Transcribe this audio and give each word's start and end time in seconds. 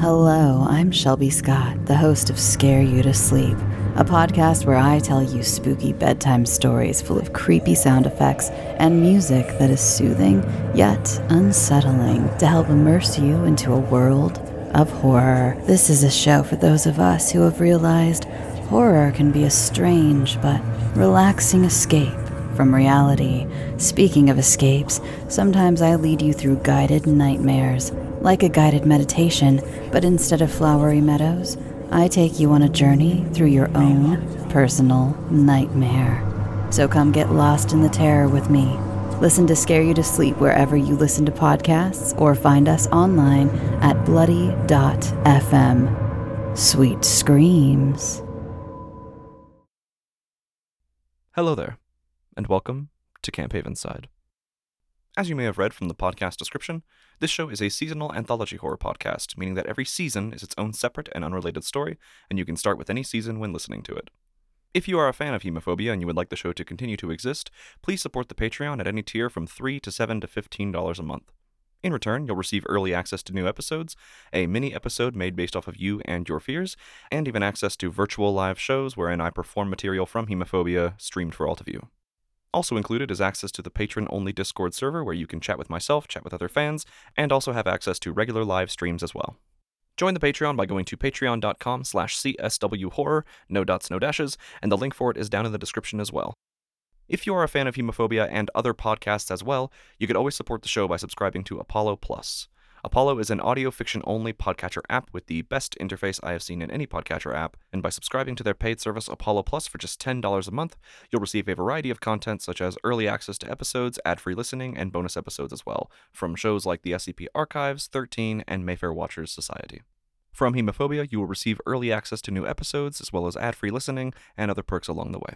Hello, 0.00 0.66
I'm 0.68 0.92
Shelby 0.92 1.30
Scott, 1.30 1.86
the 1.86 1.96
host 1.96 2.28
of 2.28 2.38
Scare 2.38 2.82
You 2.82 3.02
to 3.02 3.14
Sleep, 3.14 3.56
a 3.96 4.04
podcast 4.04 4.66
where 4.66 4.76
I 4.76 4.98
tell 4.98 5.22
you 5.22 5.42
spooky 5.42 5.94
bedtime 5.94 6.44
stories 6.44 7.00
full 7.00 7.18
of 7.18 7.32
creepy 7.32 7.74
sound 7.74 8.04
effects 8.04 8.50
and 8.78 9.00
music 9.00 9.46
that 9.58 9.70
is 9.70 9.80
soothing 9.80 10.42
yet 10.74 11.18
unsettling 11.30 12.28
to 12.36 12.46
help 12.46 12.68
immerse 12.68 13.18
you 13.18 13.44
into 13.44 13.72
a 13.72 13.78
world 13.78 14.38
of 14.74 14.90
horror. 14.90 15.56
This 15.66 15.88
is 15.88 16.04
a 16.04 16.10
show 16.10 16.42
for 16.42 16.56
those 16.56 16.84
of 16.84 17.00
us 17.00 17.32
who 17.32 17.40
have 17.40 17.58
realized 17.58 18.24
horror 18.68 19.12
can 19.12 19.32
be 19.32 19.44
a 19.44 19.50
strange 19.50 20.38
but 20.42 20.60
relaxing 20.94 21.64
escape 21.64 22.25
from 22.56 22.74
reality. 22.74 23.46
Speaking 23.76 24.30
of 24.30 24.38
escapes, 24.38 25.00
sometimes 25.28 25.82
I 25.82 25.94
lead 25.96 26.22
you 26.22 26.32
through 26.32 26.62
guided 26.62 27.06
nightmares, 27.06 27.92
like 28.20 28.42
a 28.42 28.48
guided 28.48 28.86
meditation, 28.86 29.60
but 29.92 30.04
instead 30.04 30.42
of 30.42 30.50
flowery 30.50 31.00
meadows, 31.00 31.56
I 31.90 32.08
take 32.08 32.40
you 32.40 32.50
on 32.52 32.62
a 32.62 32.68
journey 32.68 33.24
through 33.32 33.48
your 33.48 33.70
own 33.76 34.48
personal 34.48 35.16
nightmare. 35.30 36.22
So 36.70 36.88
come 36.88 37.12
get 37.12 37.30
lost 37.30 37.72
in 37.72 37.82
the 37.82 37.88
terror 37.88 38.28
with 38.28 38.50
me. 38.50 38.76
Listen 39.20 39.46
to 39.46 39.56
Scare 39.56 39.82
You 39.82 39.94
to 39.94 40.02
Sleep 40.02 40.36
wherever 40.38 40.76
you 40.76 40.94
listen 40.96 41.24
to 41.26 41.32
podcasts 41.32 42.18
or 42.20 42.34
find 42.34 42.68
us 42.68 42.86
online 42.88 43.48
at 43.80 44.04
bloody.fm. 44.04 44.58
Sweet 46.58 47.04
screams. 47.04 48.22
Hello 51.34 51.54
there, 51.54 51.78
and 52.36 52.48
welcome 52.48 52.90
to 53.22 53.30
Camp 53.30 53.52
Havenside. 53.54 54.04
As 55.16 55.30
you 55.30 55.34
may 55.34 55.44
have 55.44 55.56
read 55.56 55.72
from 55.72 55.88
the 55.88 55.94
podcast 55.94 56.36
description, 56.36 56.82
this 57.18 57.30
show 57.30 57.48
is 57.48 57.62
a 57.62 57.70
seasonal 57.70 58.12
anthology 58.14 58.58
horror 58.58 58.76
podcast, 58.76 59.38
meaning 59.38 59.54
that 59.54 59.64
every 59.66 59.86
season 59.86 60.34
is 60.34 60.42
its 60.42 60.54
own 60.58 60.74
separate 60.74 61.08
and 61.14 61.24
unrelated 61.24 61.64
story, 61.64 61.96
and 62.28 62.38
you 62.38 62.44
can 62.44 62.56
start 62.56 62.76
with 62.76 62.90
any 62.90 63.02
season 63.02 63.40
when 63.40 63.54
listening 63.54 63.82
to 63.84 63.94
it. 63.94 64.10
If 64.74 64.86
you 64.86 64.98
are 64.98 65.08
a 65.08 65.14
fan 65.14 65.32
of 65.32 65.42
Hemophobia 65.42 65.92
and 65.92 66.02
you 66.02 66.06
would 66.06 66.16
like 66.16 66.28
the 66.28 66.36
show 66.36 66.52
to 66.52 66.64
continue 66.64 66.98
to 66.98 67.10
exist, 67.10 67.50
please 67.80 68.02
support 68.02 68.28
the 68.28 68.34
Patreon 68.34 68.80
at 68.80 68.86
any 68.86 69.02
tier 69.02 69.30
from 69.30 69.46
3 69.46 69.80
to 69.80 69.90
7 69.90 70.20
to 70.20 70.26
$15 70.26 70.98
a 70.98 71.02
month. 71.02 71.32
In 71.82 71.94
return, 71.94 72.26
you'll 72.26 72.36
receive 72.36 72.66
early 72.68 72.92
access 72.92 73.22
to 73.22 73.32
new 73.32 73.48
episodes, 73.48 73.96
a 74.34 74.46
mini 74.46 74.74
episode 74.74 75.16
made 75.16 75.36
based 75.36 75.56
off 75.56 75.68
of 75.68 75.78
you 75.78 76.02
and 76.04 76.28
your 76.28 76.40
fears, 76.40 76.76
and 77.10 77.26
even 77.26 77.42
access 77.42 77.76
to 77.76 77.90
virtual 77.90 78.34
live 78.34 78.60
shows 78.60 78.94
wherein 78.94 79.22
I 79.22 79.30
perform 79.30 79.70
material 79.70 80.04
from 80.04 80.26
Hemophobia 80.26 81.00
streamed 81.00 81.34
for 81.34 81.48
all 81.48 81.56
to 81.56 81.64
view. 81.64 81.88
Also 82.52 82.76
included 82.76 83.10
is 83.10 83.20
access 83.20 83.52
to 83.52 83.62
the 83.62 83.70
patron 83.70 84.06
only 84.10 84.32
Discord 84.32 84.74
server 84.74 85.04
where 85.04 85.14
you 85.14 85.26
can 85.26 85.40
chat 85.40 85.58
with 85.58 85.70
myself, 85.70 86.08
chat 86.08 86.24
with 86.24 86.34
other 86.34 86.48
fans, 86.48 86.86
and 87.16 87.32
also 87.32 87.52
have 87.52 87.66
access 87.66 87.98
to 88.00 88.12
regular 88.12 88.44
live 88.44 88.70
streams 88.70 89.02
as 89.02 89.14
well. 89.14 89.36
Join 89.96 90.14
the 90.14 90.20
Patreon 90.20 90.56
by 90.56 90.66
going 90.66 90.84
to 90.86 90.96
patreon.com 90.96 91.84
slash 91.84 92.18
cswhorror, 92.18 93.22
no 93.48 93.64
dots, 93.64 93.90
no 93.90 93.98
dashes, 93.98 94.36
and 94.62 94.70
the 94.70 94.76
link 94.76 94.94
for 94.94 95.10
it 95.10 95.16
is 95.16 95.30
down 95.30 95.46
in 95.46 95.52
the 95.52 95.58
description 95.58 96.00
as 96.00 96.12
well. 96.12 96.34
If 97.08 97.26
you 97.26 97.34
are 97.34 97.44
a 97.44 97.48
fan 97.48 97.66
of 97.66 97.76
Hemophobia 97.76 98.28
and 98.30 98.50
other 98.54 98.74
podcasts 98.74 99.30
as 99.30 99.42
well, 99.42 99.72
you 99.98 100.06
could 100.06 100.16
always 100.16 100.34
support 100.34 100.62
the 100.62 100.68
show 100.68 100.88
by 100.88 100.96
subscribing 100.96 101.44
to 101.44 101.58
Apollo 101.58 101.96
Plus. 101.96 102.48
Apollo 102.86 103.18
is 103.18 103.30
an 103.30 103.40
audio 103.40 103.72
fiction 103.72 104.00
only 104.04 104.32
podcatcher 104.32 104.82
app 104.88 105.10
with 105.12 105.26
the 105.26 105.42
best 105.42 105.76
interface 105.80 106.20
I 106.22 106.30
have 106.30 106.42
seen 106.44 106.62
in 106.62 106.70
any 106.70 106.86
podcatcher 106.86 107.34
app, 107.34 107.56
and 107.72 107.82
by 107.82 107.88
subscribing 107.88 108.36
to 108.36 108.44
their 108.44 108.54
paid 108.54 108.80
service 108.80 109.08
Apollo 109.08 109.42
Plus 109.42 109.66
for 109.66 109.76
just 109.76 110.00
$10 110.00 110.46
a 110.46 110.52
month, 110.52 110.76
you'll 111.10 111.20
receive 111.20 111.48
a 111.48 111.56
variety 111.56 111.90
of 111.90 111.98
content 111.98 112.42
such 112.42 112.60
as 112.60 112.78
early 112.84 113.08
access 113.08 113.38
to 113.38 113.50
episodes, 113.50 113.98
ad 114.04 114.20
free 114.20 114.36
listening, 114.36 114.76
and 114.76 114.92
bonus 114.92 115.16
episodes 115.16 115.52
as 115.52 115.66
well, 115.66 115.90
from 116.12 116.36
shows 116.36 116.64
like 116.64 116.82
the 116.82 116.92
SCP 116.92 117.26
Archives, 117.34 117.88
13, 117.88 118.44
and 118.46 118.64
Mayfair 118.64 118.92
Watchers 118.92 119.32
Society. 119.32 119.82
From 120.30 120.54
Hemophobia, 120.54 121.10
you 121.10 121.18
will 121.18 121.26
receive 121.26 121.60
early 121.66 121.90
access 121.90 122.22
to 122.22 122.30
new 122.30 122.46
episodes, 122.46 123.00
as 123.00 123.12
well 123.12 123.26
as 123.26 123.36
ad 123.36 123.56
free 123.56 123.72
listening 123.72 124.14
and 124.36 124.48
other 124.48 124.62
perks 124.62 124.86
along 124.86 125.10
the 125.10 125.18
way. 125.18 125.34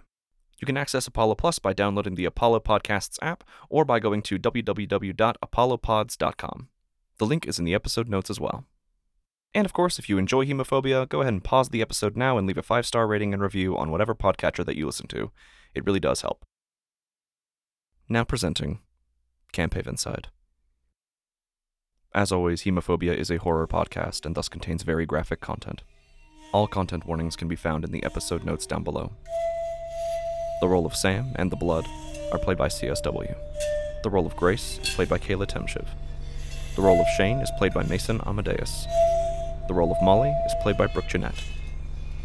You 0.60 0.66
can 0.66 0.76
access 0.76 1.08
Apollo 1.08 1.34
Plus 1.34 1.58
by 1.58 1.72
downloading 1.72 2.14
the 2.14 2.27
Apollo 2.27 2.60
Podcasts 2.60 3.18
app 3.20 3.42
or 3.68 3.84
by 3.84 3.98
going 3.98 4.22
to 4.22 4.39
www.apollopods.com. 4.39 6.68
The 7.20 7.27
link 7.27 7.47
is 7.47 7.58
in 7.58 7.67
the 7.67 7.75
episode 7.75 8.08
notes 8.08 8.31
as 8.31 8.41
well. 8.41 8.64
And 9.53 9.67
of 9.67 9.75
course, 9.75 9.98
if 9.98 10.08
you 10.08 10.17
enjoy 10.17 10.47
Hemophobia, 10.47 11.07
go 11.07 11.20
ahead 11.20 11.35
and 11.35 11.45
pause 11.45 11.69
the 11.69 11.83
episode 11.83 12.17
now 12.17 12.39
and 12.39 12.47
leave 12.47 12.57
a 12.57 12.63
five 12.63 12.86
star 12.86 13.07
rating 13.07 13.35
and 13.35 13.42
review 13.42 13.77
on 13.77 13.91
whatever 13.91 14.14
podcatcher 14.14 14.64
that 14.64 14.75
you 14.75 14.86
listen 14.86 15.07
to. 15.08 15.31
It 15.75 15.85
really 15.85 16.01
does 16.01 16.23
help. 16.23 16.47
Now 18.08 18.25
presenting 18.25 18.79
Camp 19.53 19.75
Havenside. 19.75 20.27
As 22.14 22.33
always, 22.33 22.63
Hemophobia 22.63 23.14
is 23.14 23.31
a 23.31 23.37
horror 23.37 23.69
podcast 23.69 24.25
and 24.25 24.35
thus 24.35 24.48
contains 24.48 24.83
very 24.83 25.05
graphic 25.05 25.42
content. 25.42 25.83
All 26.55 26.67
content 26.67 27.05
warnings 27.05 27.37
can 27.37 27.48
be 27.48 27.55
found 27.55 27.85
in 27.85 27.92
the 27.92 28.02
episode 28.02 28.45
notes 28.45 28.64
down 28.64 28.83
below. 28.83 29.13
The 30.63 30.69
role 30.69 30.87
of 30.87 30.97
Sam 30.97 31.33
and 31.37 31.52
the 31.52 31.57
Blood 31.57 31.87
are 32.33 32.39
played 32.39 32.57
by 32.57 32.69
CSW. 32.69 33.37
The 34.02 34.11
role 34.11 34.25
of 34.25 34.37
Grace 34.37 34.79
is 34.79 34.95
played 34.95 35.11
by 35.11 35.19
Kayla 35.19 35.47
Temshiv. 35.47 35.87
The 36.80 36.86
role 36.86 37.02
of 37.02 37.08
Shane 37.08 37.41
is 37.41 37.51
played 37.58 37.74
by 37.74 37.83
Mason 37.83 38.23
Amadeus. 38.24 38.86
The 39.68 39.74
role 39.74 39.92
of 39.92 40.01
Molly 40.01 40.30
is 40.46 40.55
played 40.63 40.79
by 40.79 40.86
Brooke 40.86 41.08
Jennett. 41.08 41.35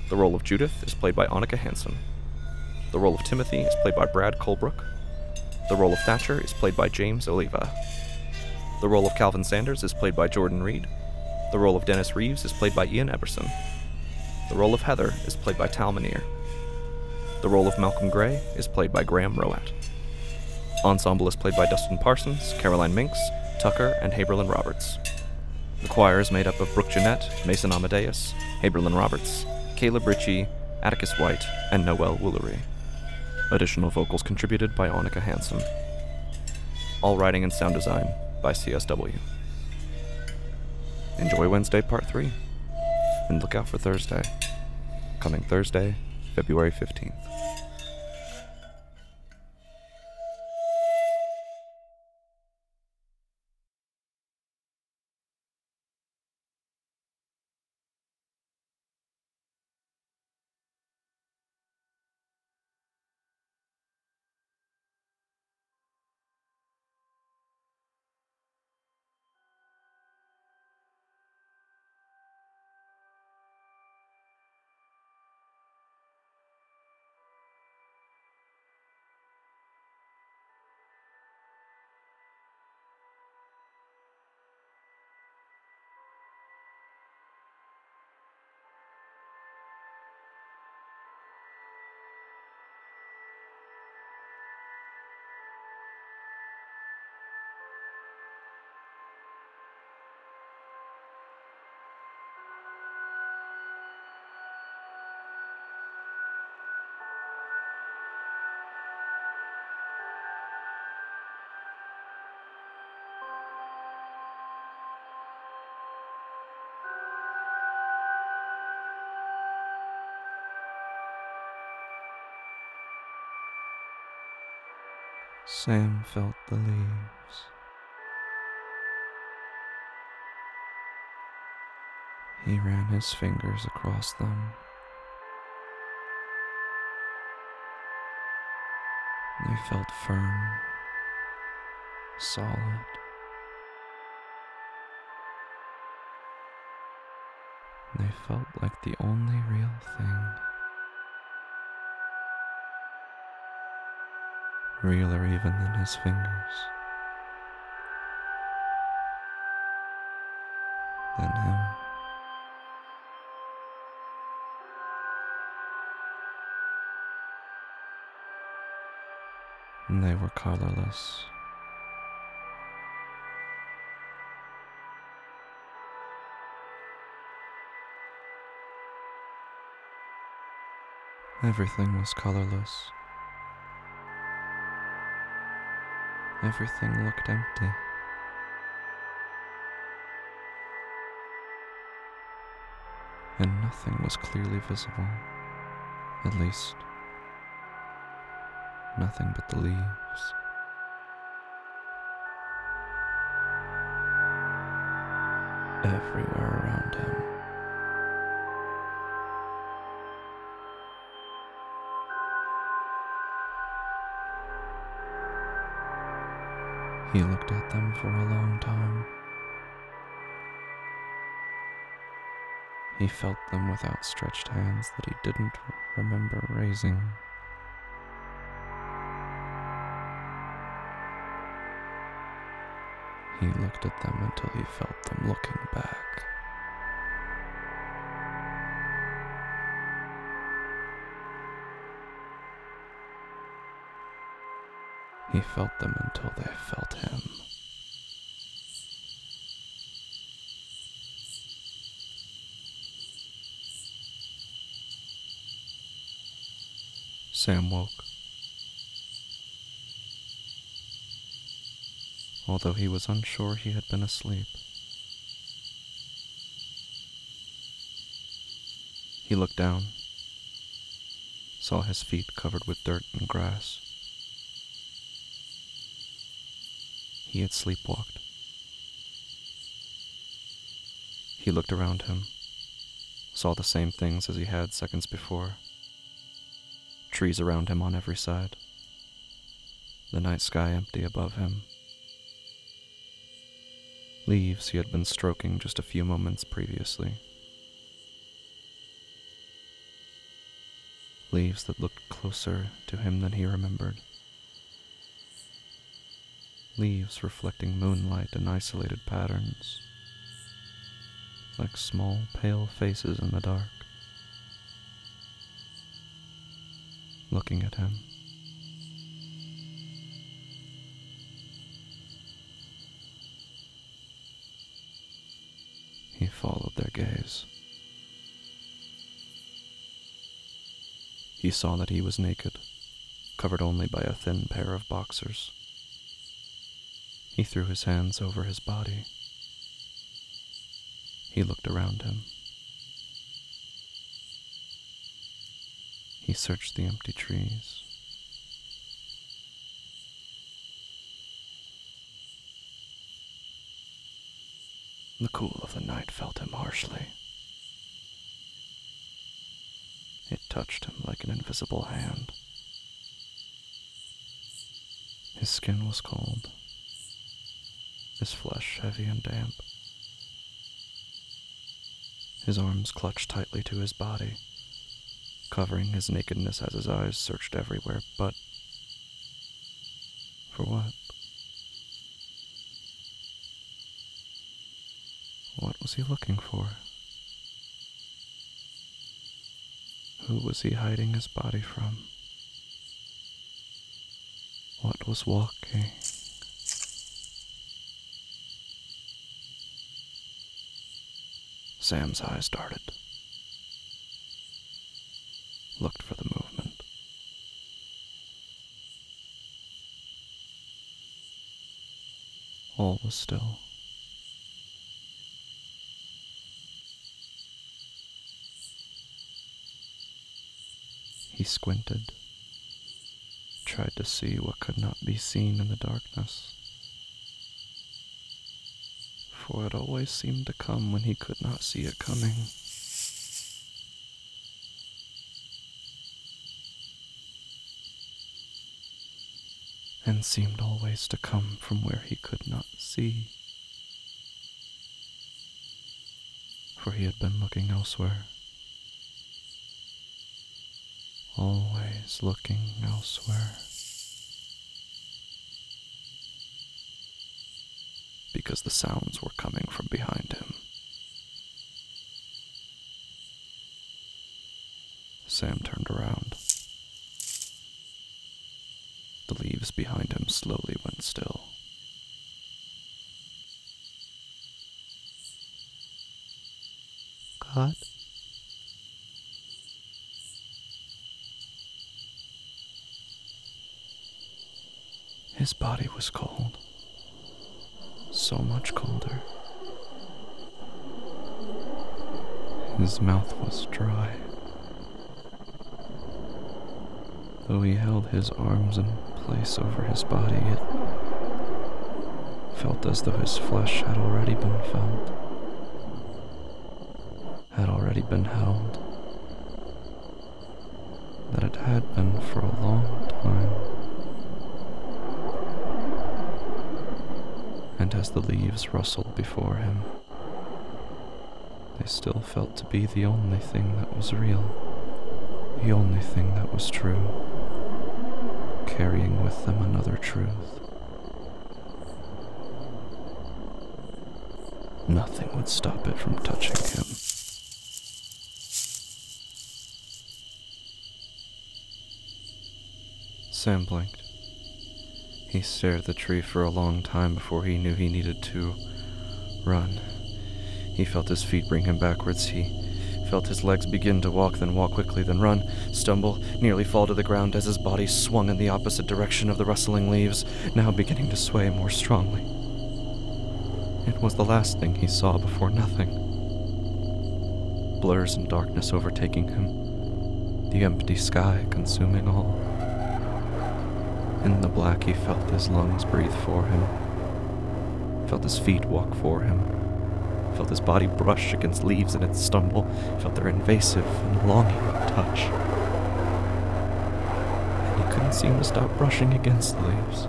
The 0.07 0.15
role 0.15 0.33
of 0.33 0.45
Judith 0.45 0.81
is 0.81 0.93
played 0.93 1.13
by 1.13 1.27
Onnika 1.27 1.57
Hanson. 1.57 1.97
The 2.93 2.99
role 2.99 3.15
of 3.15 3.23
Timothy 3.25 3.57
is 3.57 3.75
played 3.81 3.95
by 3.95 4.05
Brad 4.05 4.39
Colbroock. 4.39 4.81
The 5.67 5.75
role 5.75 5.91
of 5.91 5.99
Thatcher 5.99 6.39
is 6.39 6.53
played 6.53 6.77
by 6.77 6.87
James 6.87 7.27
Oliva. 7.27 7.69
The 8.79 8.87
role 8.87 9.05
of 9.05 9.13
Calvin 9.17 9.43
Sanders 9.43 9.83
is 9.83 9.93
played 9.93 10.15
by 10.15 10.29
Jordan 10.29 10.63
Reed. 10.63 10.87
The 11.51 11.59
role 11.59 11.75
of 11.75 11.83
Dennis 11.83 12.15
Reeves 12.15 12.45
is 12.45 12.53
played 12.53 12.73
by 12.73 12.85
Ian 12.85 13.09
Epperson. 13.09 13.51
The 14.47 14.55
role 14.55 14.73
of 14.73 14.83
Heather 14.83 15.15
is 15.27 15.35
played 15.35 15.57
by 15.57 15.67
Tal 15.67 15.91
Minear. 15.91 16.23
The 17.41 17.49
role 17.49 17.67
of 17.67 17.77
Malcolm 17.77 18.09
Gray 18.09 18.35
is 18.55 18.69
played 18.69 18.93
by 18.93 19.03
Graham 19.03 19.35
Rowat. 19.35 19.73
Ensemble 20.85 21.27
is 21.27 21.35
played 21.35 21.57
by 21.57 21.65
Dustin 21.65 21.97
Parsons, 21.97 22.53
Caroline 22.59 22.95
Mincks, 22.95 23.19
Tucker, 23.59 23.97
and 24.01 24.13
Haberlin 24.13 24.49
Roberts. 24.49 24.97
The 25.81 25.87
choir 25.87 26.19
is 26.19 26.31
made 26.31 26.47
up 26.47 26.59
of 26.59 26.73
Brooke 26.73 26.89
Jennett, 26.89 27.29
Mason 27.45 27.71
Amadeus, 27.71 28.33
Haberlin 28.61 28.95
Roberts, 28.95 29.45
Caleb 29.75 30.07
Ritchie, 30.07 30.47
Atticus 30.81 31.17
White, 31.19 31.43
and 31.71 31.85
Noelle 31.85 32.17
Woolery. 32.17 32.59
Additional 33.51 33.89
vocals 33.89 34.23
contributed 34.23 34.75
by 34.75 34.89
Onnika 34.89 35.21
Hanson. 35.21 35.61
All 37.01 37.17
writing 37.17 37.43
and 37.43 37.53
sound 37.53 37.75
design 37.75 38.07
by 38.41 38.53
CSW. 38.53 39.13
Enjoy 41.19 41.47
Wednesday 41.47 41.81
Part 41.81 42.05
3, 42.07 42.31
and 43.29 43.41
look 43.41 43.55
out 43.55 43.67
for 43.67 43.77
Thursday. 43.77 44.23
Coming 45.19 45.41
Thursday, 45.41 45.95
February 46.35 46.71
15th. 46.71 47.13
Sam 125.47 126.03
felt 126.11 126.33
the 126.49 126.55
leaves. 126.55 127.45
He 132.45 132.59
ran 132.59 132.85
his 132.85 133.13
fingers 133.13 133.63
across 133.65 134.13
them. 134.13 134.53
They 139.47 139.55
felt 139.69 139.85
firm, 140.07 140.49
solid. 142.17 142.85
They 147.99 148.09
felt 148.27 148.47
like 148.63 148.81
the 148.81 148.95
only 148.99 149.37
real 149.51 149.69
thing. 149.97 150.54
Realer 154.83 155.25
even 155.25 155.51
than 155.51 155.73
his 155.79 155.95
fingers. 155.95 156.53
Than 161.17 161.31
him. 161.31 161.55
And 169.87 170.03
they 170.03 170.15
were 170.15 170.29
colorless. 170.35 171.25
Everything 181.43 181.99
was 181.99 182.13
colorless. 182.13 182.89
Everything 186.45 187.03
looked 187.03 187.27
empty. 187.27 187.69
And 193.39 193.61
nothing 193.61 193.99
was 194.03 194.15
clearly 194.15 194.59
visible. 194.69 195.07
At 196.23 196.39
least, 196.39 196.75
nothing 198.99 199.33
but 199.35 199.49
the 199.49 199.57
leaves. 199.59 200.33
Everywhere 205.83 206.61
around 206.63 206.95
him. 206.95 207.24
He 217.15 217.23
looked 217.23 217.49
at 217.53 217.69
them 217.69 217.93
for 217.93 218.09
a 218.09 218.29
long 218.29 218.59
time. 218.59 219.05
He 222.99 223.07
felt 223.07 223.37
them 223.51 223.71
with 223.71 223.85
outstretched 223.85 224.49
hands 224.49 224.91
that 224.97 225.05
he 225.05 225.15
didn't 225.23 225.53
remember 225.95 226.45
raising. 226.49 227.01
He 233.39 233.47
looked 233.61 233.85
at 233.85 234.01
them 234.01 234.17
until 234.19 234.49
he 234.59 234.65
felt 234.65 235.01
them 235.03 235.29
looking 235.29 235.67
back. 235.73 236.34
He 245.31 245.41
felt 245.41 245.77
them 245.79 245.95
until 245.99 246.31
they 246.37 246.51
felt 246.57 246.93
him. 246.93 247.21
Sam 257.31 257.69
woke. 257.69 258.05
Although 262.47 262.73
he 262.73 262.87
was 262.87 263.09
unsure 263.09 263.55
he 263.55 263.71
had 263.71 263.87
been 263.89 264.03
asleep. 264.03 264.47
He 269.23 269.35
looked 269.35 269.57
down, 269.57 269.87
saw 271.59 271.81
his 271.81 272.03
feet 272.03 272.35
covered 272.35 272.65
with 272.65 272.83
dirt 272.83 273.03
and 273.13 273.27
grass. 273.27 273.94
He 277.35 277.41
had 277.41 277.51
sleepwalked. 277.51 278.15
He 281.37 281.51
looked 281.51 281.73
around 281.73 282.03
him, 282.03 282.27
saw 283.33 283.53
the 283.53 283.61
same 283.61 283.91
things 283.91 284.29
as 284.29 284.37
he 284.37 284.45
had 284.45 284.73
seconds 284.73 285.05
before 285.05 285.57
trees 287.11 287.41
around 287.41 287.67
him 287.67 287.81
on 287.81 287.93
every 287.93 288.15
side, 288.15 288.55
the 290.13 290.21
night 290.21 290.39
sky 290.39 290.71
empty 290.71 291.03
above 291.03 291.33
him. 291.33 291.63
Leaves 294.25 294.69
he 294.69 294.77
had 294.77 294.89
been 294.89 295.03
stroking 295.03 295.59
just 295.59 295.77
a 295.77 295.83
few 295.83 296.05
moments 296.05 296.45
previously. 296.45 297.15
Leaves 301.33 301.65
that 301.65 301.81
looked 301.81 302.07
closer 302.07 302.67
to 302.87 302.95
him 302.95 303.19
than 303.19 303.33
he 303.33 303.45
remembered. 303.45 303.97
Leaves 306.77 307.23
reflecting 307.23 307.79
moonlight 307.79 308.29
in 308.33 308.47
isolated 308.47 308.99
patterns, 309.05 309.81
like 311.57 311.77
small 311.77 312.19
pale 312.33 312.67
faces 312.67 313.19
in 313.19 313.29
the 313.31 313.39
dark. 313.39 313.69
looking 317.35 317.63
at 317.63 317.75
him. 317.75 317.99
He 326.17 326.27
followed 326.27 326.71
their 326.75 326.91
gaze. 326.93 327.45
He 331.35 331.51
saw 331.51 331.75
that 331.75 331.89
he 331.89 332.01
was 332.01 332.17
naked, 332.17 332.53
covered 333.37 333.61
only 333.61 333.85
by 333.85 334.01
a 334.01 334.13
thin 334.13 334.47
pair 334.49 334.73
of 334.73 334.87
boxers. 334.87 335.51
He 337.35 337.43
threw 337.43 337.65
his 337.65 337.83
hands 337.83 338.21
over 338.21 338.43
his 338.43 338.61
body. 338.61 339.03
He 341.31 341.43
looked 341.43 341.67
around 341.67 342.03
him. 342.03 342.23
He 346.21 346.31
searched 346.31 346.75
the 346.75 346.85
empty 346.85 347.11
trees. 347.11 347.83
The 355.19 355.27
cool 355.29 355.59
of 355.61 355.73
the 355.73 355.81
night 355.81 356.11
felt 356.11 356.39
him 356.39 356.53
harshly. 356.53 357.07
It 360.31 360.39
touched 360.47 360.85
him 360.85 360.95
like 361.05 361.23
an 361.25 361.31
invisible 361.31 361.83
hand. 361.83 362.31
His 365.37 365.49
skin 365.49 365.85
was 365.85 365.99
cold, 365.99 366.49
his 368.19 368.33
flesh 368.33 368.79
heavy 368.81 369.05
and 369.05 369.23
damp. 369.23 369.53
His 372.45 372.57
arms 372.57 372.91
clutched 372.91 373.29
tightly 373.29 373.63
to 373.63 373.77
his 373.77 373.93
body 373.93 374.37
covering 375.49 375.93
his 375.93 376.11
nakedness 376.11 376.61
as 376.61 376.73
his 376.73 376.87
eyes 376.87 377.17
searched 377.17 377.55
everywhere, 377.55 378.01
but 378.17 378.33
for 380.51 380.63
what? 380.63 380.93
What 385.57 385.81
was 385.81 385.93
he 385.93 386.03
looking 386.03 386.35
for? 386.35 386.71
Who 390.27 390.39
was 390.45 390.61
he 390.63 390.71
hiding 390.71 391.13
his 391.13 391.27
body 391.27 391.61
from? 391.61 391.99
What 394.81 395.07
was 395.07 395.25
walking? 395.25 395.91
Sam's 401.85 402.19
eyes 402.19 402.49
darted 402.49 402.81
looked 405.79 406.01
for 406.01 406.15
the 406.15 406.23
movement. 406.23 406.81
All 412.75 412.99
was 413.03 413.13
still. 413.13 413.59
He 421.33 421.43
squinted, 421.43 422.13
tried 423.63 423.91
to 423.97 424.05
see 424.05 424.37
what 424.37 424.59
could 424.59 424.79
not 424.79 424.97
be 425.05 425.17
seen 425.17 425.59
in 425.59 425.67
the 425.67 425.75
darkness. 425.75 426.55
For 429.45 429.67
it 429.67 429.75
always 429.75 430.09
seemed 430.09 430.47
to 430.47 430.53
come 430.53 430.91
when 430.91 431.03
he 431.03 431.13
could 431.13 431.39
not 431.39 431.61
see 431.61 431.81
it 431.81 431.99
coming. 431.99 432.33
And 440.03 440.25
seemed 440.25 440.61
always 440.61 441.07
to 441.09 441.17
come 441.17 441.57
from 441.59 441.83
where 441.83 442.03
he 442.07 442.15
could 442.15 442.47
not 442.47 442.65
see. 442.77 443.25
For 446.79 446.91
he 446.91 447.05
had 447.05 447.19
been 447.19 447.39
looking 447.39 447.69
elsewhere. 447.69 448.25
Always 451.37 452.23
looking 452.23 452.73
elsewhere. 452.83 453.57
Because 458.35 458.63
the 458.63 458.69
sounds 458.69 459.21
were 459.21 459.31
coming 459.37 459.65
from 459.69 459.87
behind 459.89 460.35
him. 460.37 460.55
Sam 465.25 465.61
turned 465.63 465.89
around. 465.89 466.35
The 469.27 469.41
leaves 469.41 469.71
behind 469.71 470.11
him 470.11 470.27
slowly 470.27 470.75
went 470.83 471.01
still. 471.01 471.45
God? 477.39 477.75
His 485.37 485.53
body 485.53 485.87
was 485.95 486.09
cold 486.09 486.57
so 488.25 488.37
much 488.37 488.73
colder. 488.73 489.21
His 492.79 492.99
mouth 492.99 493.37
was 493.37 493.67
dry. 493.67 494.15
Though 497.47 497.61
he 497.61 497.75
held 497.75 498.07
his 498.07 498.31
arms 498.31 498.79
in 498.79 498.87
place 499.15 499.59
over 499.59 499.83
his 499.83 500.03
body, 500.03 500.37
it 500.37 500.59
felt 502.57 502.83
as 502.87 503.03
though 503.03 503.19
his 503.19 503.37
flesh 503.37 503.83
had 503.83 503.99
already 503.99 504.33
been 504.33 504.59
felt, 504.71 505.13
had 507.51 507.69
already 507.69 508.01
been 508.01 508.25
held, 508.25 508.79
that 511.31 511.43
it 511.43 511.57
had 511.57 511.95
been 511.95 512.19
for 512.21 512.39
a 512.39 512.59
long 512.59 513.07
time. 513.21 513.75
and 517.85 517.93
as 518.05 518.11
the 518.11 518.19
leaves 518.19 518.71
rustled 518.71 519.15
before 519.15 519.55
him, 519.55 519.81
they 521.79 521.87
still 521.87 522.19
felt 522.19 522.55
to 522.55 522.63
be 522.65 522.85
the 522.85 523.03
only 523.03 523.39
thing 523.39 523.75
that 523.77 523.97
was 523.97 524.13
real, 524.13 524.43
the 525.63 525.71
only 525.71 526.01
thing 526.01 526.35
that 526.35 526.53
was 526.53 526.69
true, 526.69 527.01
carrying 528.67 529.23
with 529.23 529.47
them 529.47 529.59
another 529.59 529.97
truth. 529.97 530.59
Nothing 534.87 535.35
would 535.35 535.49
stop 535.49 535.87
it 535.87 535.97
from 535.97 536.19
touching 536.19 536.57
him. 536.57 536.85
Sam 543.31 543.65
blinked. 543.65 544.04
He 545.27 545.41
stared 545.41 545.79
at 545.79 545.85
the 545.85 545.93
tree 545.93 546.21
for 546.21 546.43
a 546.43 546.49
long 546.49 546.81
time 546.81 547.15
before 547.15 547.43
he 547.43 547.57
knew 547.57 547.75
he 547.75 547.89
needed 547.89 548.21
to 548.23 548.55
run. 549.43 549.79
He 550.73 550.85
felt 550.85 551.09
his 551.09 551.23
feet 551.23 551.47
bring 551.47 551.65
him 551.65 551.77
backwards. 551.77 552.27
He 552.27 552.51
felt 553.09 553.27
his 553.27 553.43
legs 553.43 553.65
begin 553.65 554.01
to 554.01 554.11
walk, 554.11 554.37
then 554.37 554.55
walk 554.55 554.71
quickly, 554.71 555.03
then 555.03 555.19
run, 555.19 555.43
stumble, 555.71 556.17
nearly 556.41 556.63
fall 556.63 556.87
to 556.87 556.93
the 556.93 557.03
ground 557.03 557.35
as 557.35 557.45
his 557.45 557.57
body 557.57 557.87
swung 557.87 558.29
in 558.29 558.37
the 558.37 558.49
opposite 558.49 558.87
direction 558.87 559.29
of 559.29 559.37
the 559.37 559.45
rustling 559.45 559.89
leaves, 559.89 560.25
now 560.55 560.71
beginning 560.71 561.09
to 561.09 561.15
sway 561.15 561.49
more 561.49 561.69
strongly. 561.69 562.21
It 563.87 564.01
was 564.01 564.15
the 564.15 564.25
last 564.25 564.59
thing 564.59 564.75
he 564.75 564.87
saw 564.87 565.17
before 565.17 565.49
nothing. 565.49 566.01
Blurs 567.79 568.15
and 568.15 568.27
darkness 568.27 568.73
overtaking 568.73 569.27
him, 569.27 570.49
the 570.49 570.63
empty 570.63 570.95
sky 570.95 571.45
consuming 571.51 572.07
all. 572.07 572.44
In 574.25 574.41
the 574.41 574.47
black, 574.47 574.85
he 574.85 574.93
felt 574.93 575.29
his 575.29 575.49
lungs 575.49 575.85
breathe 575.85 576.11
for 576.25 576.43
him, 576.43 576.65
felt 578.07 578.23
his 578.23 578.39
feet 578.39 578.65
walk 578.65 578.95
for 578.95 579.21
him, 579.21 579.39
felt 580.35 580.49
his 580.49 580.59
body 580.59 580.87
brush 580.87 581.31
against 581.31 581.63
leaves 581.63 581.93
in 581.93 582.01
its 582.01 582.19
stumble, 582.19 582.63
felt 583.01 583.13
their 583.13 583.27
invasive 583.27 583.85
and 583.85 584.27
longing 584.27 584.59
touch. 584.87 585.19
And 587.61 587.83
he 587.83 587.91
couldn't 587.93 588.13
seem 588.13 588.35
to 588.39 588.43
stop 588.43 588.75
brushing 588.79 589.13
against 589.13 589.55
the 589.57 589.67
leaves. 589.67 590.07